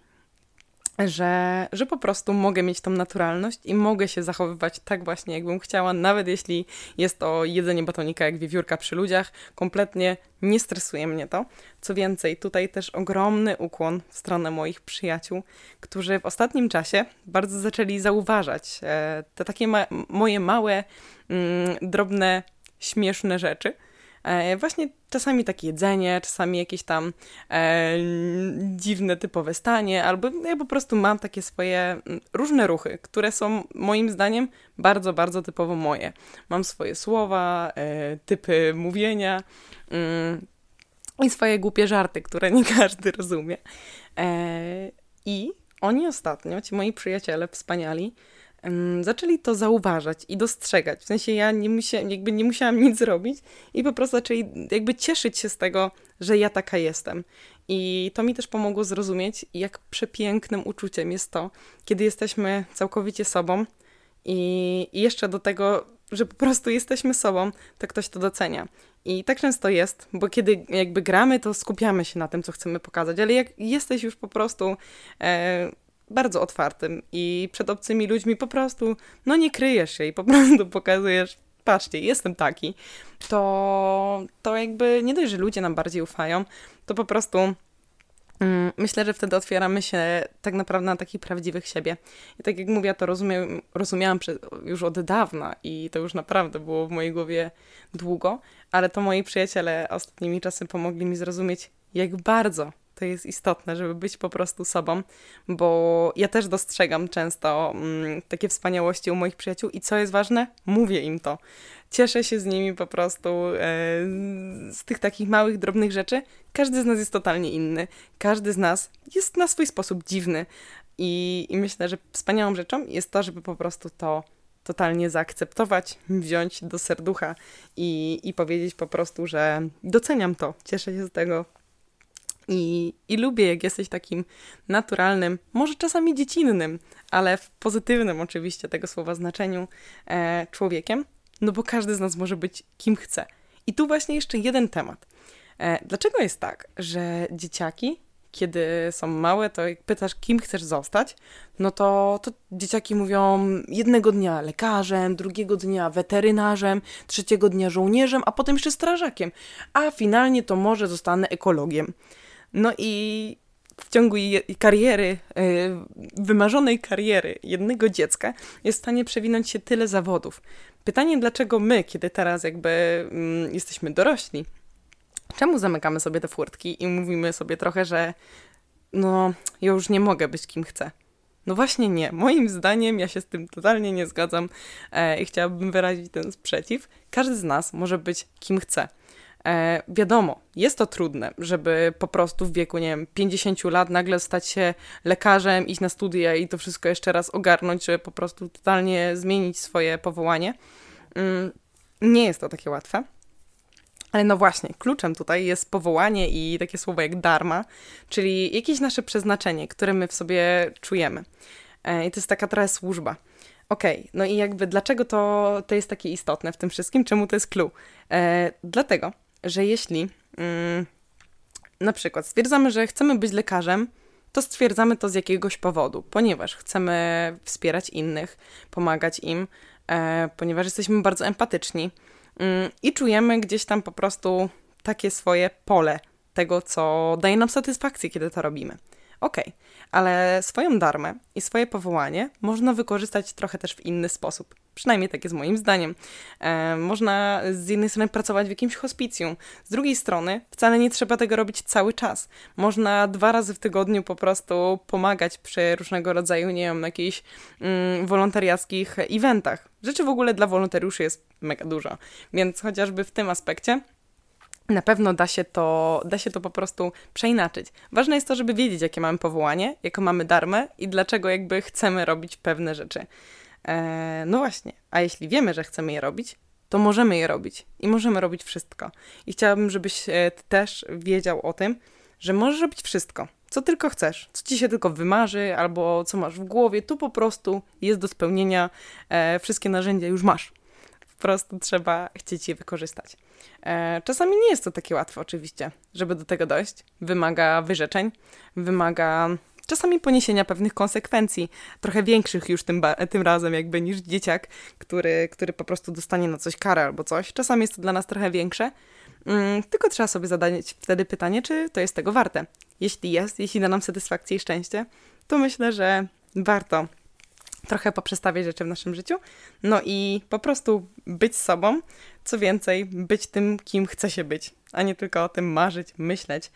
że, 1.06 1.66
że 1.72 1.86
po 1.86 1.96
prostu 1.96 2.32
mogę 2.32 2.62
mieć 2.62 2.80
tą 2.80 2.90
naturalność 2.90 3.60
i 3.64 3.74
mogę 3.74 4.08
się 4.08 4.22
zachowywać 4.22 4.80
tak 4.84 5.04
właśnie, 5.04 5.34
jakbym 5.34 5.58
chciała, 5.58 5.92
nawet 5.92 6.28
jeśli 6.28 6.66
jest 6.98 7.18
to 7.18 7.44
jedzenie 7.44 7.82
batonika 7.82 8.24
jak 8.24 8.38
wiewiórka 8.38 8.76
przy 8.76 8.96
ludziach, 8.96 9.32
kompletnie 9.54 10.16
nie 10.42 10.60
stresuje 10.60 11.06
mnie 11.06 11.26
to. 11.26 11.44
Co 11.80 11.94
więcej, 11.94 12.36
tutaj 12.36 12.68
też 12.68 12.90
ogromny 12.90 13.56
ukłon 13.56 14.00
w 14.08 14.16
stronę 14.16 14.50
moich 14.50 14.80
przyjaciół, 14.80 15.42
którzy 15.80 16.20
w 16.20 16.26
ostatnim 16.26 16.68
czasie 16.68 17.04
bardzo 17.26 17.60
zaczęli 17.60 17.98
zauważać 17.98 18.80
e, 18.82 19.24
te 19.34 19.44
takie 19.44 19.68
ma 19.68 19.86
moje 20.08 20.40
małe, 20.40 20.84
mm, 21.28 21.76
drobne, 21.82 22.42
śmieszne 22.78 23.38
rzeczy– 23.38 23.72
właśnie 24.56 24.88
czasami 25.10 25.44
takie 25.44 25.66
jedzenie, 25.66 26.20
czasami 26.20 26.58
jakieś 26.58 26.82
tam 26.82 27.12
e, 27.50 27.96
dziwne, 28.76 29.16
typowe 29.16 29.54
stanie, 29.54 30.04
albo 30.04 30.30
ja 30.44 30.56
po 30.56 30.64
prostu 30.64 30.96
mam 30.96 31.18
takie 31.18 31.42
swoje 31.42 31.80
mm, 31.80 32.20
różne 32.32 32.66
ruchy, 32.66 32.98
które 33.02 33.32
są 33.32 33.64
moim 33.74 34.10
zdaniem 34.10 34.48
bardzo, 34.78 35.12
bardzo 35.12 35.42
typowo 35.42 35.74
moje. 35.74 36.12
Mam 36.48 36.64
swoje 36.64 36.94
słowa, 36.94 37.72
e, 37.74 38.16
typy 38.16 38.72
mówienia 38.74 39.42
mm, 39.90 40.46
i 41.22 41.30
swoje 41.30 41.58
głupie 41.58 41.86
żarty, 41.86 42.22
które 42.22 42.50
nie 42.50 42.64
każdy 42.78 43.10
rozumie. 43.10 43.56
E, 44.18 44.90
I 45.26 45.52
oni 45.80 46.06
ostatnio, 46.06 46.60
ci 46.60 46.74
moi 46.74 46.92
przyjaciele 46.92 47.48
wspaniali, 47.48 48.14
zaczęli 49.00 49.38
to 49.38 49.54
zauważać 49.54 50.24
i 50.28 50.36
dostrzegać. 50.36 51.00
W 51.00 51.04
sensie 51.04 51.32
ja 51.32 51.50
nie, 51.50 51.70
musia, 51.70 52.00
jakby 52.00 52.32
nie 52.32 52.44
musiałam 52.44 52.80
nic 52.80 52.98
zrobić 52.98 53.38
i 53.74 53.84
po 53.84 53.92
prostu 53.92 54.16
zaczęli 54.16 54.44
jakby 54.70 54.94
cieszyć 54.94 55.38
się 55.38 55.48
z 55.48 55.56
tego, 55.56 55.90
że 56.20 56.38
ja 56.38 56.50
taka 56.50 56.78
jestem. 56.78 57.24
I 57.68 58.10
to 58.14 58.22
mi 58.22 58.34
też 58.34 58.46
pomogło 58.46 58.84
zrozumieć, 58.84 59.46
jak 59.54 59.78
przepięknym 59.78 60.62
uczuciem 60.66 61.12
jest 61.12 61.30
to, 61.30 61.50
kiedy 61.84 62.04
jesteśmy 62.04 62.64
całkowicie 62.74 63.24
sobą 63.24 63.64
i 64.24 64.86
jeszcze 64.92 65.28
do 65.28 65.38
tego, 65.38 65.86
że 66.12 66.26
po 66.26 66.34
prostu 66.34 66.70
jesteśmy 66.70 67.14
sobą, 67.14 67.50
to 67.78 67.86
ktoś 67.86 68.08
to 68.08 68.20
docenia. 68.20 68.68
I 69.04 69.24
tak 69.24 69.40
często 69.40 69.68
jest, 69.68 70.08
bo 70.12 70.28
kiedy 70.28 70.66
jakby 70.68 71.02
gramy, 71.02 71.40
to 71.40 71.54
skupiamy 71.54 72.04
się 72.04 72.18
na 72.18 72.28
tym, 72.28 72.42
co 72.42 72.52
chcemy 72.52 72.80
pokazać, 72.80 73.20
ale 73.20 73.32
jak 73.32 73.46
jesteś 73.58 74.02
już 74.02 74.16
po 74.16 74.28
prostu 74.28 74.76
e, 75.20 75.72
bardzo 76.10 76.42
otwartym 76.42 77.02
i 77.12 77.48
przed 77.52 77.70
obcymi 77.70 78.06
ludźmi 78.06 78.36
po 78.36 78.46
prostu, 78.46 78.96
no 79.26 79.36
nie 79.36 79.50
kryjesz 79.50 79.90
się 79.90 80.04
i 80.04 80.12
po 80.12 80.24
prostu 80.30 80.66
pokazujesz, 80.66 81.38
patrzcie, 81.64 82.00
jestem 82.00 82.34
taki, 82.34 82.74
to, 83.28 84.22
to 84.42 84.56
jakby 84.56 85.00
nie 85.02 85.14
dość, 85.14 85.30
że 85.30 85.36
ludzie 85.36 85.60
nam 85.60 85.74
bardziej 85.74 86.02
ufają, 86.02 86.44
to 86.86 86.94
po 86.94 87.04
prostu 87.04 87.38
mm, 88.40 88.72
myślę, 88.76 89.04
że 89.04 89.12
wtedy 89.12 89.36
otwieramy 89.36 89.82
się 89.82 90.24
tak 90.42 90.54
naprawdę 90.54 90.86
na 90.86 90.96
takich 90.96 91.20
prawdziwych 91.20 91.66
siebie. 91.66 91.96
I 92.40 92.42
tak 92.42 92.58
jak 92.58 92.68
mówię, 92.68 92.94
to 92.94 93.06
rozumiem, 93.06 93.62
rozumiałam 93.74 94.18
już 94.64 94.82
od 94.82 95.00
dawna 95.00 95.54
i 95.62 95.90
to 95.92 95.98
już 95.98 96.14
naprawdę 96.14 96.58
było 96.60 96.86
w 96.86 96.90
mojej 96.90 97.12
głowie 97.12 97.50
długo, 97.94 98.40
ale 98.72 98.88
to 98.88 99.00
moi 99.00 99.22
przyjaciele 99.22 99.86
ostatnimi 99.90 100.40
czasy 100.40 100.66
pomogli 100.66 101.04
mi 101.04 101.16
zrozumieć, 101.16 101.70
jak 101.94 102.16
bardzo 102.16 102.72
to 102.98 103.04
jest 103.04 103.26
istotne, 103.26 103.76
żeby 103.76 103.94
być 103.94 104.16
po 104.16 104.28
prostu 104.28 104.64
sobą, 104.64 105.02
bo 105.48 106.12
ja 106.16 106.28
też 106.28 106.48
dostrzegam 106.48 107.08
często 107.08 107.72
mm, 107.74 108.22
takie 108.22 108.48
wspaniałości 108.48 109.10
u 109.10 109.14
moich 109.14 109.36
przyjaciół 109.36 109.70
i 109.70 109.80
co 109.80 109.96
jest 109.96 110.12
ważne, 110.12 110.46
mówię 110.66 111.00
im 111.00 111.20
to. 111.20 111.38
Cieszę 111.90 112.24
się 112.24 112.40
z 112.40 112.44
nimi 112.44 112.74
po 112.74 112.86
prostu 112.86 113.28
e, 113.28 113.60
z 114.72 114.84
tych 114.84 114.98
takich 114.98 115.28
małych, 115.28 115.58
drobnych 115.58 115.92
rzeczy. 115.92 116.22
Każdy 116.52 116.82
z 116.82 116.84
nas 116.84 116.98
jest 116.98 117.12
totalnie 117.12 117.50
inny. 117.50 117.86
Każdy 118.18 118.52
z 118.52 118.56
nas 118.56 118.90
jest 119.14 119.36
na 119.36 119.48
swój 119.48 119.66
sposób 119.66 120.04
dziwny. 120.04 120.46
I, 120.98 121.46
i 121.50 121.56
myślę, 121.56 121.88
że 121.88 121.98
wspaniałą 122.12 122.54
rzeczą 122.54 122.86
jest 122.86 123.10
to, 123.10 123.22
żeby 123.22 123.42
po 123.42 123.56
prostu 123.56 123.90
to 123.90 124.24
totalnie 124.64 125.10
zaakceptować, 125.10 125.98
wziąć 126.08 126.64
do 126.64 126.78
serducha 126.78 127.34
i, 127.76 128.20
i 128.22 128.34
powiedzieć 128.34 128.74
po 128.74 128.86
prostu, 128.86 129.26
że 129.26 129.68
doceniam 129.84 130.34
to, 130.34 130.54
cieszę 130.64 130.92
się 130.92 131.06
z 131.06 131.10
tego, 131.10 131.44
i, 132.48 132.94
I 133.08 133.16
lubię, 133.16 133.46
jak 133.46 133.62
jesteś 133.62 133.88
takim 133.88 134.24
naturalnym, 134.68 135.38
może 135.52 135.74
czasami 135.74 136.14
dziecinnym, 136.14 136.78
ale 137.10 137.36
w 137.36 137.50
pozytywnym 137.50 138.20
oczywiście 138.20 138.68
tego 138.68 138.86
słowa 138.86 139.14
znaczeniu 139.14 139.68
e, 140.06 140.46
człowiekiem, 140.50 141.04
no 141.40 141.52
bo 141.52 141.62
każdy 141.62 141.94
z 141.94 142.00
nas 142.00 142.16
może 142.16 142.36
być 142.36 142.62
kim 142.78 142.96
chce. 142.96 143.26
I 143.66 143.74
tu 143.74 143.86
właśnie 143.86 144.14
jeszcze 144.14 144.38
jeden 144.38 144.68
temat. 144.68 145.06
E, 145.58 145.86
dlaczego 145.86 146.22
jest 146.22 146.40
tak, 146.40 146.68
że 146.76 147.26
dzieciaki, 147.30 148.00
kiedy 148.30 148.66
są 148.90 149.06
małe, 149.06 149.50
to 149.50 149.68
jak 149.68 149.82
pytasz, 149.82 150.14
kim 150.14 150.38
chcesz 150.38 150.62
zostać, 150.62 151.16
no 151.58 151.70
to, 151.70 152.20
to 152.22 152.30
dzieciaki 152.52 152.94
mówią 152.94 153.48
jednego 153.68 154.12
dnia 154.12 154.40
lekarzem, 154.40 155.16
drugiego 155.16 155.56
dnia 155.56 155.90
weterynarzem, 155.90 156.82
trzeciego 157.06 157.48
dnia 157.48 157.70
żołnierzem, 157.70 158.22
a 158.26 158.32
potem 158.32 158.54
jeszcze 158.56 158.70
strażakiem, 158.70 159.32
a 159.72 159.90
finalnie 159.90 160.42
to 160.42 160.56
może 160.56 160.88
zostanę 160.88 161.28
ekologiem. 161.28 161.92
No 162.52 162.72
i 162.78 163.36
w 163.80 163.88
ciągu 163.88 164.16
kariery, 164.58 165.18
e, 165.36 165.84
wymarzonej 166.16 166.78
kariery 166.78 167.38
jednego 167.42 167.88
dziecka 167.88 168.34
jest 168.64 168.78
w 168.78 168.82
stanie 168.82 169.04
przewinąć 169.04 169.50
się 169.50 169.58
tyle 169.58 169.88
zawodów. 169.88 170.42
Pytanie, 170.84 171.18
dlaczego 171.18 171.58
my, 171.58 171.84
kiedy 171.84 172.10
teraz 172.10 172.44
jakby 172.44 172.68
mm, 173.10 173.54
jesteśmy 173.54 173.90
dorośli, 173.90 174.44
czemu 175.36 175.58
zamykamy 175.58 176.00
sobie 176.00 176.20
te 176.20 176.28
furtki 176.28 176.82
i 176.82 176.86
mówimy 176.86 177.32
sobie 177.32 177.56
trochę, 177.56 177.84
że 177.84 178.14
no, 178.92 179.32
ja 179.60 179.72
już 179.72 179.88
nie 179.88 180.00
mogę 180.00 180.28
być 180.28 180.46
kim 180.46 180.64
chcę. 180.64 180.90
No 181.46 181.54
właśnie 181.54 181.88
nie. 181.88 182.12
Moim 182.12 182.48
zdaniem 182.48 182.98
ja 182.98 183.08
się 183.08 183.20
z 183.20 183.26
tym 183.26 183.48
totalnie 183.48 183.92
nie 183.92 184.06
zgadzam 184.06 184.48
e, 184.92 185.20
i 185.20 185.24
chciałabym 185.24 185.72
wyrazić 185.72 186.12
ten 186.12 186.32
sprzeciw. 186.32 186.88
Każdy 187.10 187.36
z 187.36 187.44
nas 187.44 187.72
może 187.72 187.98
być 187.98 188.28
kim 188.40 188.60
chce. 188.60 188.88
E, 189.46 189.82
wiadomo, 189.88 190.40
jest 190.56 190.78
to 190.78 190.86
trudne, 190.86 191.34
żeby 191.38 191.92
po 191.98 192.08
prostu 192.08 192.46
w 192.46 192.52
wieku, 192.52 192.78
nie 192.78 192.88
wiem, 192.88 193.06
50 193.14 193.64
lat 193.64 193.90
nagle 193.90 194.20
stać 194.20 194.46
się 194.46 194.74
lekarzem, 195.04 195.66
iść 195.66 195.80
na 195.80 195.88
studia 195.88 196.34
i 196.34 196.48
to 196.48 196.58
wszystko 196.58 196.88
jeszcze 196.88 197.12
raz 197.12 197.30
ogarnąć, 197.30 197.84
żeby 197.84 197.98
po 197.98 198.10
prostu 198.10 198.48
totalnie 198.48 199.16
zmienić 199.16 199.58
swoje 199.58 199.98
powołanie. 199.98 200.54
Mm, 201.14 201.52
nie 202.00 202.24
jest 202.24 202.40
to 202.40 202.48
takie 202.48 202.70
łatwe. 202.70 203.04
Ale 204.12 204.24
no 204.24 204.36
właśnie, 204.36 204.74
kluczem 204.78 205.14
tutaj 205.14 205.44
jest 205.44 205.70
powołanie 205.70 206.28
i 206.28 206.58
takie 206.58 206.78
słowo 206.78 207.00
jak 207.00 207.20
dharma, 207.20 207.64
czyli 208.08 208.56
jakieś 208.56 208.80
nasze 208.80 209.02
przeznaczenie, 209.02 209.68
które 209.68 209.94
my 209.94 210.08
w 210.08 210.14
sobie 210.14 210.70
czujemy. 210.80 211.24
E, 211.84 212.06
I 212.06 212.10
to 212.10 212.18
jest 212.18 212.28
taka 212.28 212.46
trochę 212.46 212.68
służba. 212.68 213.16
Okej, 213.68 213.98
okay, 213.98 214.10
no 214.14 214.24
i 214.24 214.36
jakby 214.36 214.66
dlaczego 214.66 215.04
to, 215.04 215.62
to 215.66 215.74
jest 215.74 215.90
takie 215.90 216.08
istotne 216.08 216.52
w 216.52 216.56
tym 216.56 216.70
wszystkim? 216.70 217.04
Czemu 217.04 217.26
to 217.26 217.36
jest 217.36 217.46
clue? 217.46 217.70
E, 218.10 218.52
dlatego, 218.64 219.12
że 219.44 219.66
jeśli 219.66 220.08
mm, 220.36 220.86
na 221.80 221.92
przykład 221.92 222.26
stwierdzamy, 222.26 222.70
że 222.70 222.86
chcemy 222.86 223.18
być 223.18 223.32
lekarzem, 223.32 223.88
to 224.32 224.42
stwierdzamy 224.42 224.96
to 224.96 225.08
z 225.08 225.14
jakiegoś 225.14 225.58
powodu, 225.58 226.02
ponieważ 226.02 226.56
chcemy 226.56 227.38
wspierać 227.44 227.90
innych, 227.90 228.36
pomagać 228.70 229.18
im, 229.18 229.48
e, 229.86 230.28
ponieważ 230.36 230.66
jesteśmy 230.66 231.02
bardzo 231.02 231.26
empatyczni 231.26 231.90
mm, 232.38 232.70
i 232.82 232.92
czujemy 232.92 233.40
gdzieś 233.40 233.64
tam 233.64 233.82
po 233.82 233.92
prostu 233.92 234.48
takie 234.82 235.10
swoje 235.10 235.50
pole 235.64 236.00
tego, 236.34 236.62
co 236.62 237.16
daje 237.20 237.36
nam 237.36 237.48
satysfakcję, 237.48 238.10
kiedy 238.10 238.30
to 238.30 238.42
robimy. 238.42 238.76
Okej, 239.20 239.44
okay, 239.44 239.52
ale 239.90 240.42
swoją 240.42 240.78
darmę 240.78 241.14
i 241.34 241.40
swoje 241.40 241.66
powołanie 241.66 242.30
można 242.40 242.74
wykorzystać 242.74 243.32
trochę 243.32 243.58
też 243.58 243.74
w 243.74 243.86
inny 243.86 244.08
sposób. 244.08 244.54
Przynajmniej 244.78 245.08
tak 245.08 245.24
jest 245.24 245.36
moim 245.36 245.56
zdaniem. 245.56 245.94
E, 246.40 246.76
można 246.76 247.42
z 247.50 247.68
jednej 247.68 247.88
strony 247.88 248.08
pracować 248.08 248.46
w 248.46 248.50
jakimś 248.50 248.74
hospicjum, 248.76 249.36
z 249.64 249.70
drugiej 249.70 249.96
strony 249.96 250.40
wcale 250.50 250.78
nie 250.78 250.90
trzeba 250.90 251.16
tego 251.16 251.36
robić 251.36 251.62
cały 251.62 251.92
czas. 251.92 252.28
Można 252.56 253.08
dwa 253.08 253.32
razy 253.32 253.54
w 253.54 253.58
tygodniu 253.58 254.02
po 254.02 254.16
prostu 254.16 254.78
pomagać 254.86 255.38
przy 255.38 255.76
różnego 255.76 256.12
rodzaju, 256.12 256.50
nie 256.50 256.62
wiem, 256.62 256.82
jakichś 256.82 257.22
mm, 257.60 258.06
wolontariackich 258.06 258.96
eventach. 258.98 259.68
Rzeczy 259.82 260.04
w 260.04 260.08
ogóle 260.08 260.34
dla 260.34 260.46
wolontariuszy 260.46 261.02
jest 261.02 261.26
mega 261.40 261.64
dużo, 261.64 261.98
więc 262.32 262.60
chociażby 262.60 263.04
w 263.04 263.10
tym 263.10 263.30
aspekcie 263.30 263.80
na 264.68 264.82
pewno 264.82 265.14
da 265.14 265.26
się, 265.26 265.44
to, 265.44 266.02
da 266.04 266.18
się 266.18 266.30
to 266.30 266.40
po 266.40 266.50
prostu 266.50 266.92
przeinaczyć. 267.14 267.66
Ważne 267.92 268.14
jest 268.14 268.28
to, 268.28 268.34
żeby 268.34 268.54
wiedzieć, 268.54 268.82
jakie 268.82 269.00
mamy 269.00 269.18
powołanie, 269.18 269.76
jaką 269.82 270.02
mamy 270.02 270.24
darmę 270.24 270.68
i 270.78 270.88
dlaczego 270.88 271.28
jakby 271.28 271.62
chcemy 271.62 272.04
robić 272.04 272.36
pewne 272.36 272.74
rzeczy. 272.74 273.06
Eee, 273.64 274.26
no 274.26 274.38
właśnie, 274.38 274.72
a 274.90 275.00
jeśli 275.00 275.28
wiemy, 275.28 275.54
że 275.54 275.64
chcemy 275.64 275.92
je 275.92 276.00
robić, 276.00 276.36
to 276.68 276.78
możemy 276.78 277.16
je 277.16 277.26
robić 277.26 277.66
i 277.80 277.88
możemy 277.88 278.20
robić 278.20 278.42
wszystko. 278.42 278.90
I 279.26 279.32
chciałabym, 279.32 279.70
żebyś 279.70 280.08
e, 280.08 280.30
też 280.48 280.86
wiedział 280.88 281.40
o 281.46 281.52
tym, 281.52 281.78
że 282.20 282.32
możesz 282.32 282.60
robić 282.60 282.82
wszystko, 282.82 283.28
co 283.50 283.62
tylko 283.62 283.90
chcesz, 283.90 284.30
co 284.32 284.42
ci 284.44 284.58
się 284.58 284.68
tylko 284.68 284.90
wymarzy, 284.90 285.54
albo 285.56 286.04
co 286.04 286.18
masz 286.18 286.34
w 286.34 286.44
głowie, 286.44 286.82
tu 286.82 286.96
po 286.96 287.10
prostu 287.10 287.62
jest 287.82 288.00
do 288.00 288.08
spełnienia, 288.08 288.70
e, 289.08 289.38
wszystkie 289.38 289.68
narzędzia 289.68 290.06
już 290.06 290.22
masz. 290.22 290.52
Po 291.16 291.22
prostu 291.22 291.58
trzeba 291.58 292.08
chcieć 292.16 292.48
je 292.48 292.54
wykorzystać. 292.54 293.16
E, 293.62 294.02
czasami 294.04 294.36
nie 294.36 294.50
jest 294.50 294.64
to 294.64 294.70
takie 294.72 294.94
łatwe, 294.94 295.20
oczywiście, 295.20 295.70
żeby 295.94 296.14
do 296.14 296.24
tego 296.24 296.46
dojść. 296.46 296.84
Wymaga 297.00 297.62
wyrzeczeń, 297.62 298.12
wymaga 298.56 299.28
czasami 299.68 300.00
poniesienia 300.00 300.44
pewnych 300.44 300.74
konsekwencji, 300.74 301.50
trochę 301.80 302.02
większych 302.02 302.48
już 302.48 302.62
tym, 302.62 302.82
tym 303.10 303.22
razem 303.22 303.54
jakby 303.54 303.80
niż 303.80 303.98
dzieciak, 303.98 304.46
który, 304.78 305.28
który 305.32 305.52
po 305.52 305.64
prostu 305.64 305.92
dostanie 305.92 306.28
na 306.28 306.38
coś 306.38 306.56
karę 306.56 306.84
albo 306.84 307.04
coś. 307.04 307.32
Czasami 307.32 307.60
jest 307.60 307.76
to 307.76 307.82
dla 307.82 307.92
nas 307.92 308.06
trochę 308.06 308.30
większe, 308.30 308.70
mm, 309.26 309.62
tylko 309.62 309.88
trzeba 309.88 310.06
sobie 310.06 310.28
zadać 310.28 310.76
wtedy 310.80 311.04
pytanie, 311.04 311.42
czy 311.42 311.70
to 311.70 311.80
jest 311.80 311.94
tego 311.94 312.12
warte. 312.12 312.46
Jeśli 312.80 313.10
jest, 313.10 313.38
jeśli 313.38 313.60
da 313.60 313.68
nam 313.68 313.82
satysfakcję 313.82 314.36
i 314.36 314.40
szczęście, 314.40 314.86
to 315.26 315.38
myślę, 315.38 315.72
że 315.72 316.06
warto 316.36 316.86
trochę 317.66 317.92
poprzestawiać 317.92 318.44
rzeczy 318.44 318.64
w 318.64 318.66
naszym 318.66 318.94
życiu, 318.94 319.14
no 319.62 319.80
i 319.84 320.20
po 320.28 320.38
prostu 320.38 320.86
być 321.06 321.36
sobą, 321.36 321.80
co 322.24 322.38
więcej, 322.38 322.84
być 322.84 323.26
tym, 323.26 323.58
kim 323.64 323.86
chce 323.86 324.10
się 324.10 324.24
być, 324.24 324.54
a 324.72 324.82
nie 324.82 324.94
tylko 324.94 325.24
o 325.24 325.28
tym 325.28 325.52
marzyć, 325.52 325.94
myśleć 325.98 326.50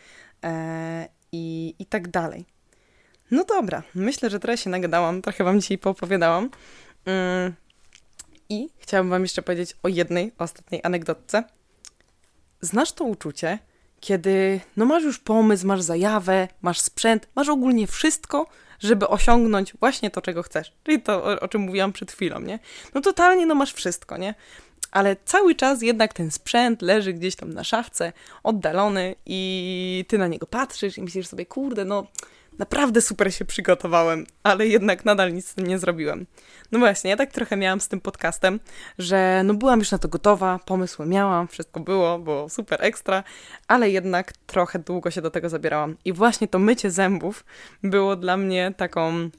e, 0.45 1.09
i, 1.33 1.75
i 1.79 1.87
tak 1.87 2.09
dalej. 2.09 2.45
No 3.33 3.45
dobra, 3.45 3.83
myślę, 3.95 4.31
że 4.31 4.41
trochę 4.41 4.57
się 4.57 4.71
nagadałam, 4.71 5.23
trochę 5.23 5.45
wam 5.45 5.61
dzisiaj 5.61 5.79
poopowiadałam. 5.79 6.51
Mm, 7.05 7.55
I 8.49 8.69
chciałabym 8.79 9.11
wam 9.11 9.23
jeszcze 9.23 9.43
powiedzieć 9.43 9.77
o 9.83 9.89
jednej 9.89 10.33
ostatniej 10.39 10.81
anegdotce. 10.85 11.45
Znasz 12.61 12.93
to 12.93 13.05
uczucie, 13.05 13.59
kiedy 14.01 14.61
no 14.77 14.85
masz 14.85 15.03
już 15.03 15.19
pomysł, 15.19 15.67
masz 15.67 15.83
zajawę, 15.83 16.49
masz 16.63 16.81
sprzęt, 16.81 17.29
masz 17.35 17.49
ogólnie 17.49 17.87
wszystko, 17.87 18.47
żeby 18.81 19.09
osiągnąć 19.09 19.75
właśnie 19.81 20.11
to, 20.11 20.23
czego 20.23 20.43
chcesz. 20.43 20.73
Czyli 20.85 21.03
to, 21.03 21.25
o, 21.25 21.41
o 21.41 21.49
czym 21.49 21.61
mówiłam 21.61 21.93
przed 21.93 22.13
chwilą, 22.13 22.41
nie? 22.41 22.59
No 22.95 23.01
totalnie, 23.01 23.47
no 23.47 23.55
masz 23.55 23.73
wszystko, 23.73 24.17
nie? 24.17 24.35
ale 24.91 25.17
cały 25.25 25.55
czas 25.55 25.83
jednak 25.83 26.13
ten 26.13 26.31
sprzęt 26.31 26.83
leży 26.83 27.13
gdzieś 27.13 27.37
tam 27.37 27.53
na 27.53 27.65
szafce, 27.65 28.13
oddalony 28.43 29.15
i 29.27 30.05
ty 30.09 30.19
na 30.19 30.27
niego 30.27 30.47
patrzysz 30.47 30.99
i 30.99 31.03
myślisz 31.03 31.27
sobie, 31.27 31.47
kurde, 31.47 31.85
no 31.85 32.07
naprawdę 32.59 33.01
super 33.01 33.35
się 33.35 33.45
przygotowałem, 33.45 34.27
ale 34.43 34.67
jednak 34.67 35.05
nadal 35.05 35.35
nic 35.35 35.49
z 35.49 35.55
tym 35.55 35.67
nie 35.67 35.79
zrobiłem. 35.79 36.27
No 36.73 36.79
właśnie, 36.79 37.11
ja 37.11 37.17
tak 37.17 37.33
trochę 37.33 37.57
miałam 37.57 37.81
z 37.81 37.89
tym 37.89 38.01
podcastem, 38.01 38.61
że 38.99 39.43
no 39.45 39.55
byłam 39.55 39.79
już 39.79 39.91
na 39.91 39.99
to 39.99 40.09
gotowa, 40.09 40.61
pomysły 40.67 41.07
miałam, 41.07 41.49
wszystko 41.49 41.81
było, 41.81 42.19
było 42.19 42.49
super 42.49 42.79
ekstra, 42.85 43.25
ale 43.69 43.91
jednak 43.91 44.33
trochę 44.33 44.79
długo 44.79 45.11
się 45.11 45.23
do 45.23 45.31
tego 45.31 45.49
zabierałam. 45.49 45.97
I 46.05 46.13
właśnie 46.13 46.49
to 46.49 46.59
mycie 46.59 46.91
zębów 46.91 47.45
było 47.83 48.17
dla 48.17 48.37
mnie 48.37 48.73
taką 48.77 49.31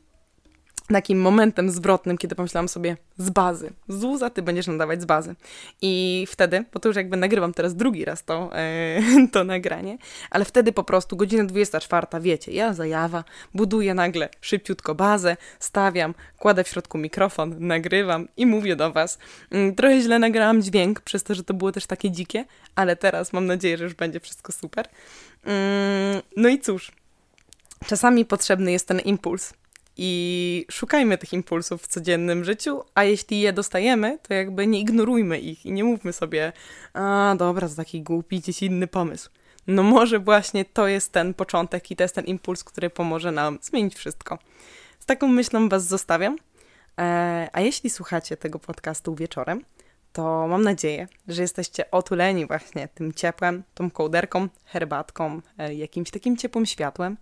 takim 0.88 1.22
momentem 1.22 1.72
zwrotnym, 1.72 2.18
kiedy 2.18 2.36
pomyślałam 2.36 2.68
sobie 2.68 2.98
z 3.18 3.30
bazy. 3.30 3.72
Zuza, 3.88 4.30
ty 4.30 4.42
będziesz 4.42 4.68
nadawać 4.68 5.02
z 5.02 5.06
bazy. 5.06 5.36
I 5.82 6.26
wtedy, 6.30 6.66
bo 6.74 6.80
to 6.80 6.90
już 6.90 6.96
jakby 6.96 7.18
nagrywam 7.18 7.54
teraz 7.54 7.76
drugi 7.76 8.06
raz 8.06 8.24
to, 8.24 8.50
e, 8.54 9.00
to 9.34 9.44
nagranie, 9.44 9.98
ale 10.30 10.46
wtedy 10.46 10.72
po 10.72 10.84
prostu 10.84 11.18
godzina 11.18 11.44
24, 11.44 12.08
wiecie, 12.22 12.52
ja 12.52 12.74
zajawa, 12.74 13.24
buduję 13.54 13.94
nagle 13.94 14.30
szybciutko 14.42 14.96
bazę, 14.96 15.38
stawiam, 15.60 16.14
kładę 16.40 16.64
w 16.64 16.68
środku 16.68 16.98
mikrofon, 16.98 17.56
nagrywam 17.60 18.28
i 18.38 18.46
mówię 18.46 18.76
do 18.76 18.92
was. 18.92 19.18
Mm, 19.52 19.76
trochę 19.76 20.02
źle 20.02 20.20
nagrałam 20.20 20.62
dźwięk, 20.62 21.02
przez 21.02 21.24
to, 21.24 21.36
że 21.36 21.44
to 21.44 21.54
było 21.54 21.72
też 21.72 21.86
takie 21.86 22.12
dzikie, 22.12 22.46
ale 22.76 22.96
teraz 22.96 23.34
mam 23.34 23.46
nadzieję, 23.46 23.78
że 23.78 23.84
już 23.84 23.94
będzie 23.94 24.20
wszystko 24.20 24.52
super. 24.52 24.88
Mm, 25.46 26.22
no 26.38 26.50
i 26.50 26.60
cóż, 26.60 26.92
czasami 27.86 28.26
potrzebny 28.26 28.72
jest 28.72 28.88
ten 28.88 29.00
impuls, 29.00 29.54
i 29.98 30.66
szukajmy 30.72 31.18
tych 31.18 31.34
impulsów 31.34 31.84
w 31.84 31.88
codziennym 31.88 32.44
życiu, 32.44 32.82
a 32.96 33.04
jeśli 33.04 33.42
je 33.42 33.54
dostajemy, 33.54 34.20
to 34.28 34.34
jakby 34.34 34.68
nie 34.68 34.80
ignorujmy 34.80 35.40
ich 35.40 35.66
i 35.66 35.72
nie 35.72 35.84
mówmy 35.84 36.14
sobie, 36.14 36.54
a 36.94 37.36
dobra, 37.38 37.70
to 37.70 37.76
taki 37.76 38.02
głupi, 38.02 38.40
gdzieś 38.40 38.64
inny 38.64 38.88
pomysł. 38.88 39.30
No 39.68 39.84
może 39.84 40.20
właśnie 40.20 40.66
to 40.66 40.88
jest 40.88 41.12
ten 41.12 41.34
początek 41.34 41.92
i 41.92 41.96
to 41.96 42.04
jest 42.04 42.16
ten 42.16 42.26
impuls, 42.26 42.64
który 42.64 42.90
pomoże 42.90 43.32
nam 43.32 43.60
zmienić 43.62 43.96
wszystko. 43.96 44.40
Z 45.00 45.06
taką 45.06 45.28
myślą 45.28 45.70
Was 45.70 45.88
zostawiam. 45.88 46.38
E, 47.00 47.50
a 47.54 47.62
jeśli 47.62 47.90
słuchacie 47.90 48.38
tego 48.38 48.60
podcastu 48.60 49.16
wieczorem, 49.16 49.66
to 50.14 50.48
mam 50.48 50.64
nadzieję, 50.64 51.08
że 51.28 51.42
jesteście 51.42 51.92
otuleni 51.92 52.46
właśnie 52.46 52.88
tym 52.88 53.14
ciepłem, 53.14 53.64
tą 53.74 53.92
kołderką, 53.92 54.48
herbatką, 54.66 55.42
e, 55.58 55.74
jakimś 55.74 56.12
takim 56.12 56.38
ciepłym 56.38 56.66
światłem. 56.66 57.18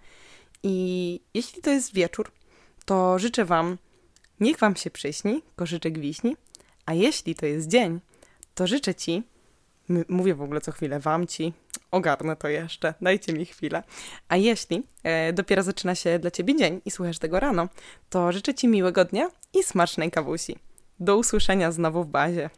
I 0.64 1.20
jeśli 1.34 1.62
to 1.62 1.70
jest 1.70 1.94
wieczór, 1.94 2.32
to 2.86 3.20
życzę 3.20 3.46
Wam, 3.46 3.78
niech 4.40 4.58
Wam 4.58 4.76
się 4.76 4.92
przyśni 4.92 5.42
koszyczek 5.56 6.00
wiśni, 6.00 6.38
a 6.86 6.94
jeśli 6.94 7.36
to 7.36 7.46
jest 7.46 7.68
dzień, 7.68 8.00
to 8.56 8.68
życzę 8.68 8.96
Ci, 8.96 9.24
mówię 10.10 10.36
w 10.36 10.42
ogóle 10.42 10.62
co 10.62 10.72
chwilę 10.72 11.00
Wam 11.00 11.28
Ci, 11.28 11.54
ogarnę 11.92 12.36
to 12.36 12.48
jeszcze, 12.48 12.94
dajcie 13.02 13.34
mi 13.34 13.46
chwilę. 13.46 13.84
A 14.28 14.38
jeśli 14.38 14.84
e, 15.04 15.34
dopiero 15.34 15.64
zaczyna 15.64 15.96
się 15.96 16.20
dla 16.20 16.32
Ciebie 16.32 16.56
dzień 16.56 16.82
i 16.86 16.92
słuchasz 16.92 17.20
tego 17.20 17.40
rano, 17.40 17.68
to 18.10 18.32
życzę 18.32 18.54
Ci 18.54 18.68
miłego 18.68 19.06
dnia 19.06 19.30
i 19.54 19.64
smacznej 19.64 20.12
kawusi. 20.12 20.56
Do 21.00 21.18
usłyszenia 21.18 21.72
znowu 21.72 22.04
w 22.04 22.08
bazie. 22.08 22.50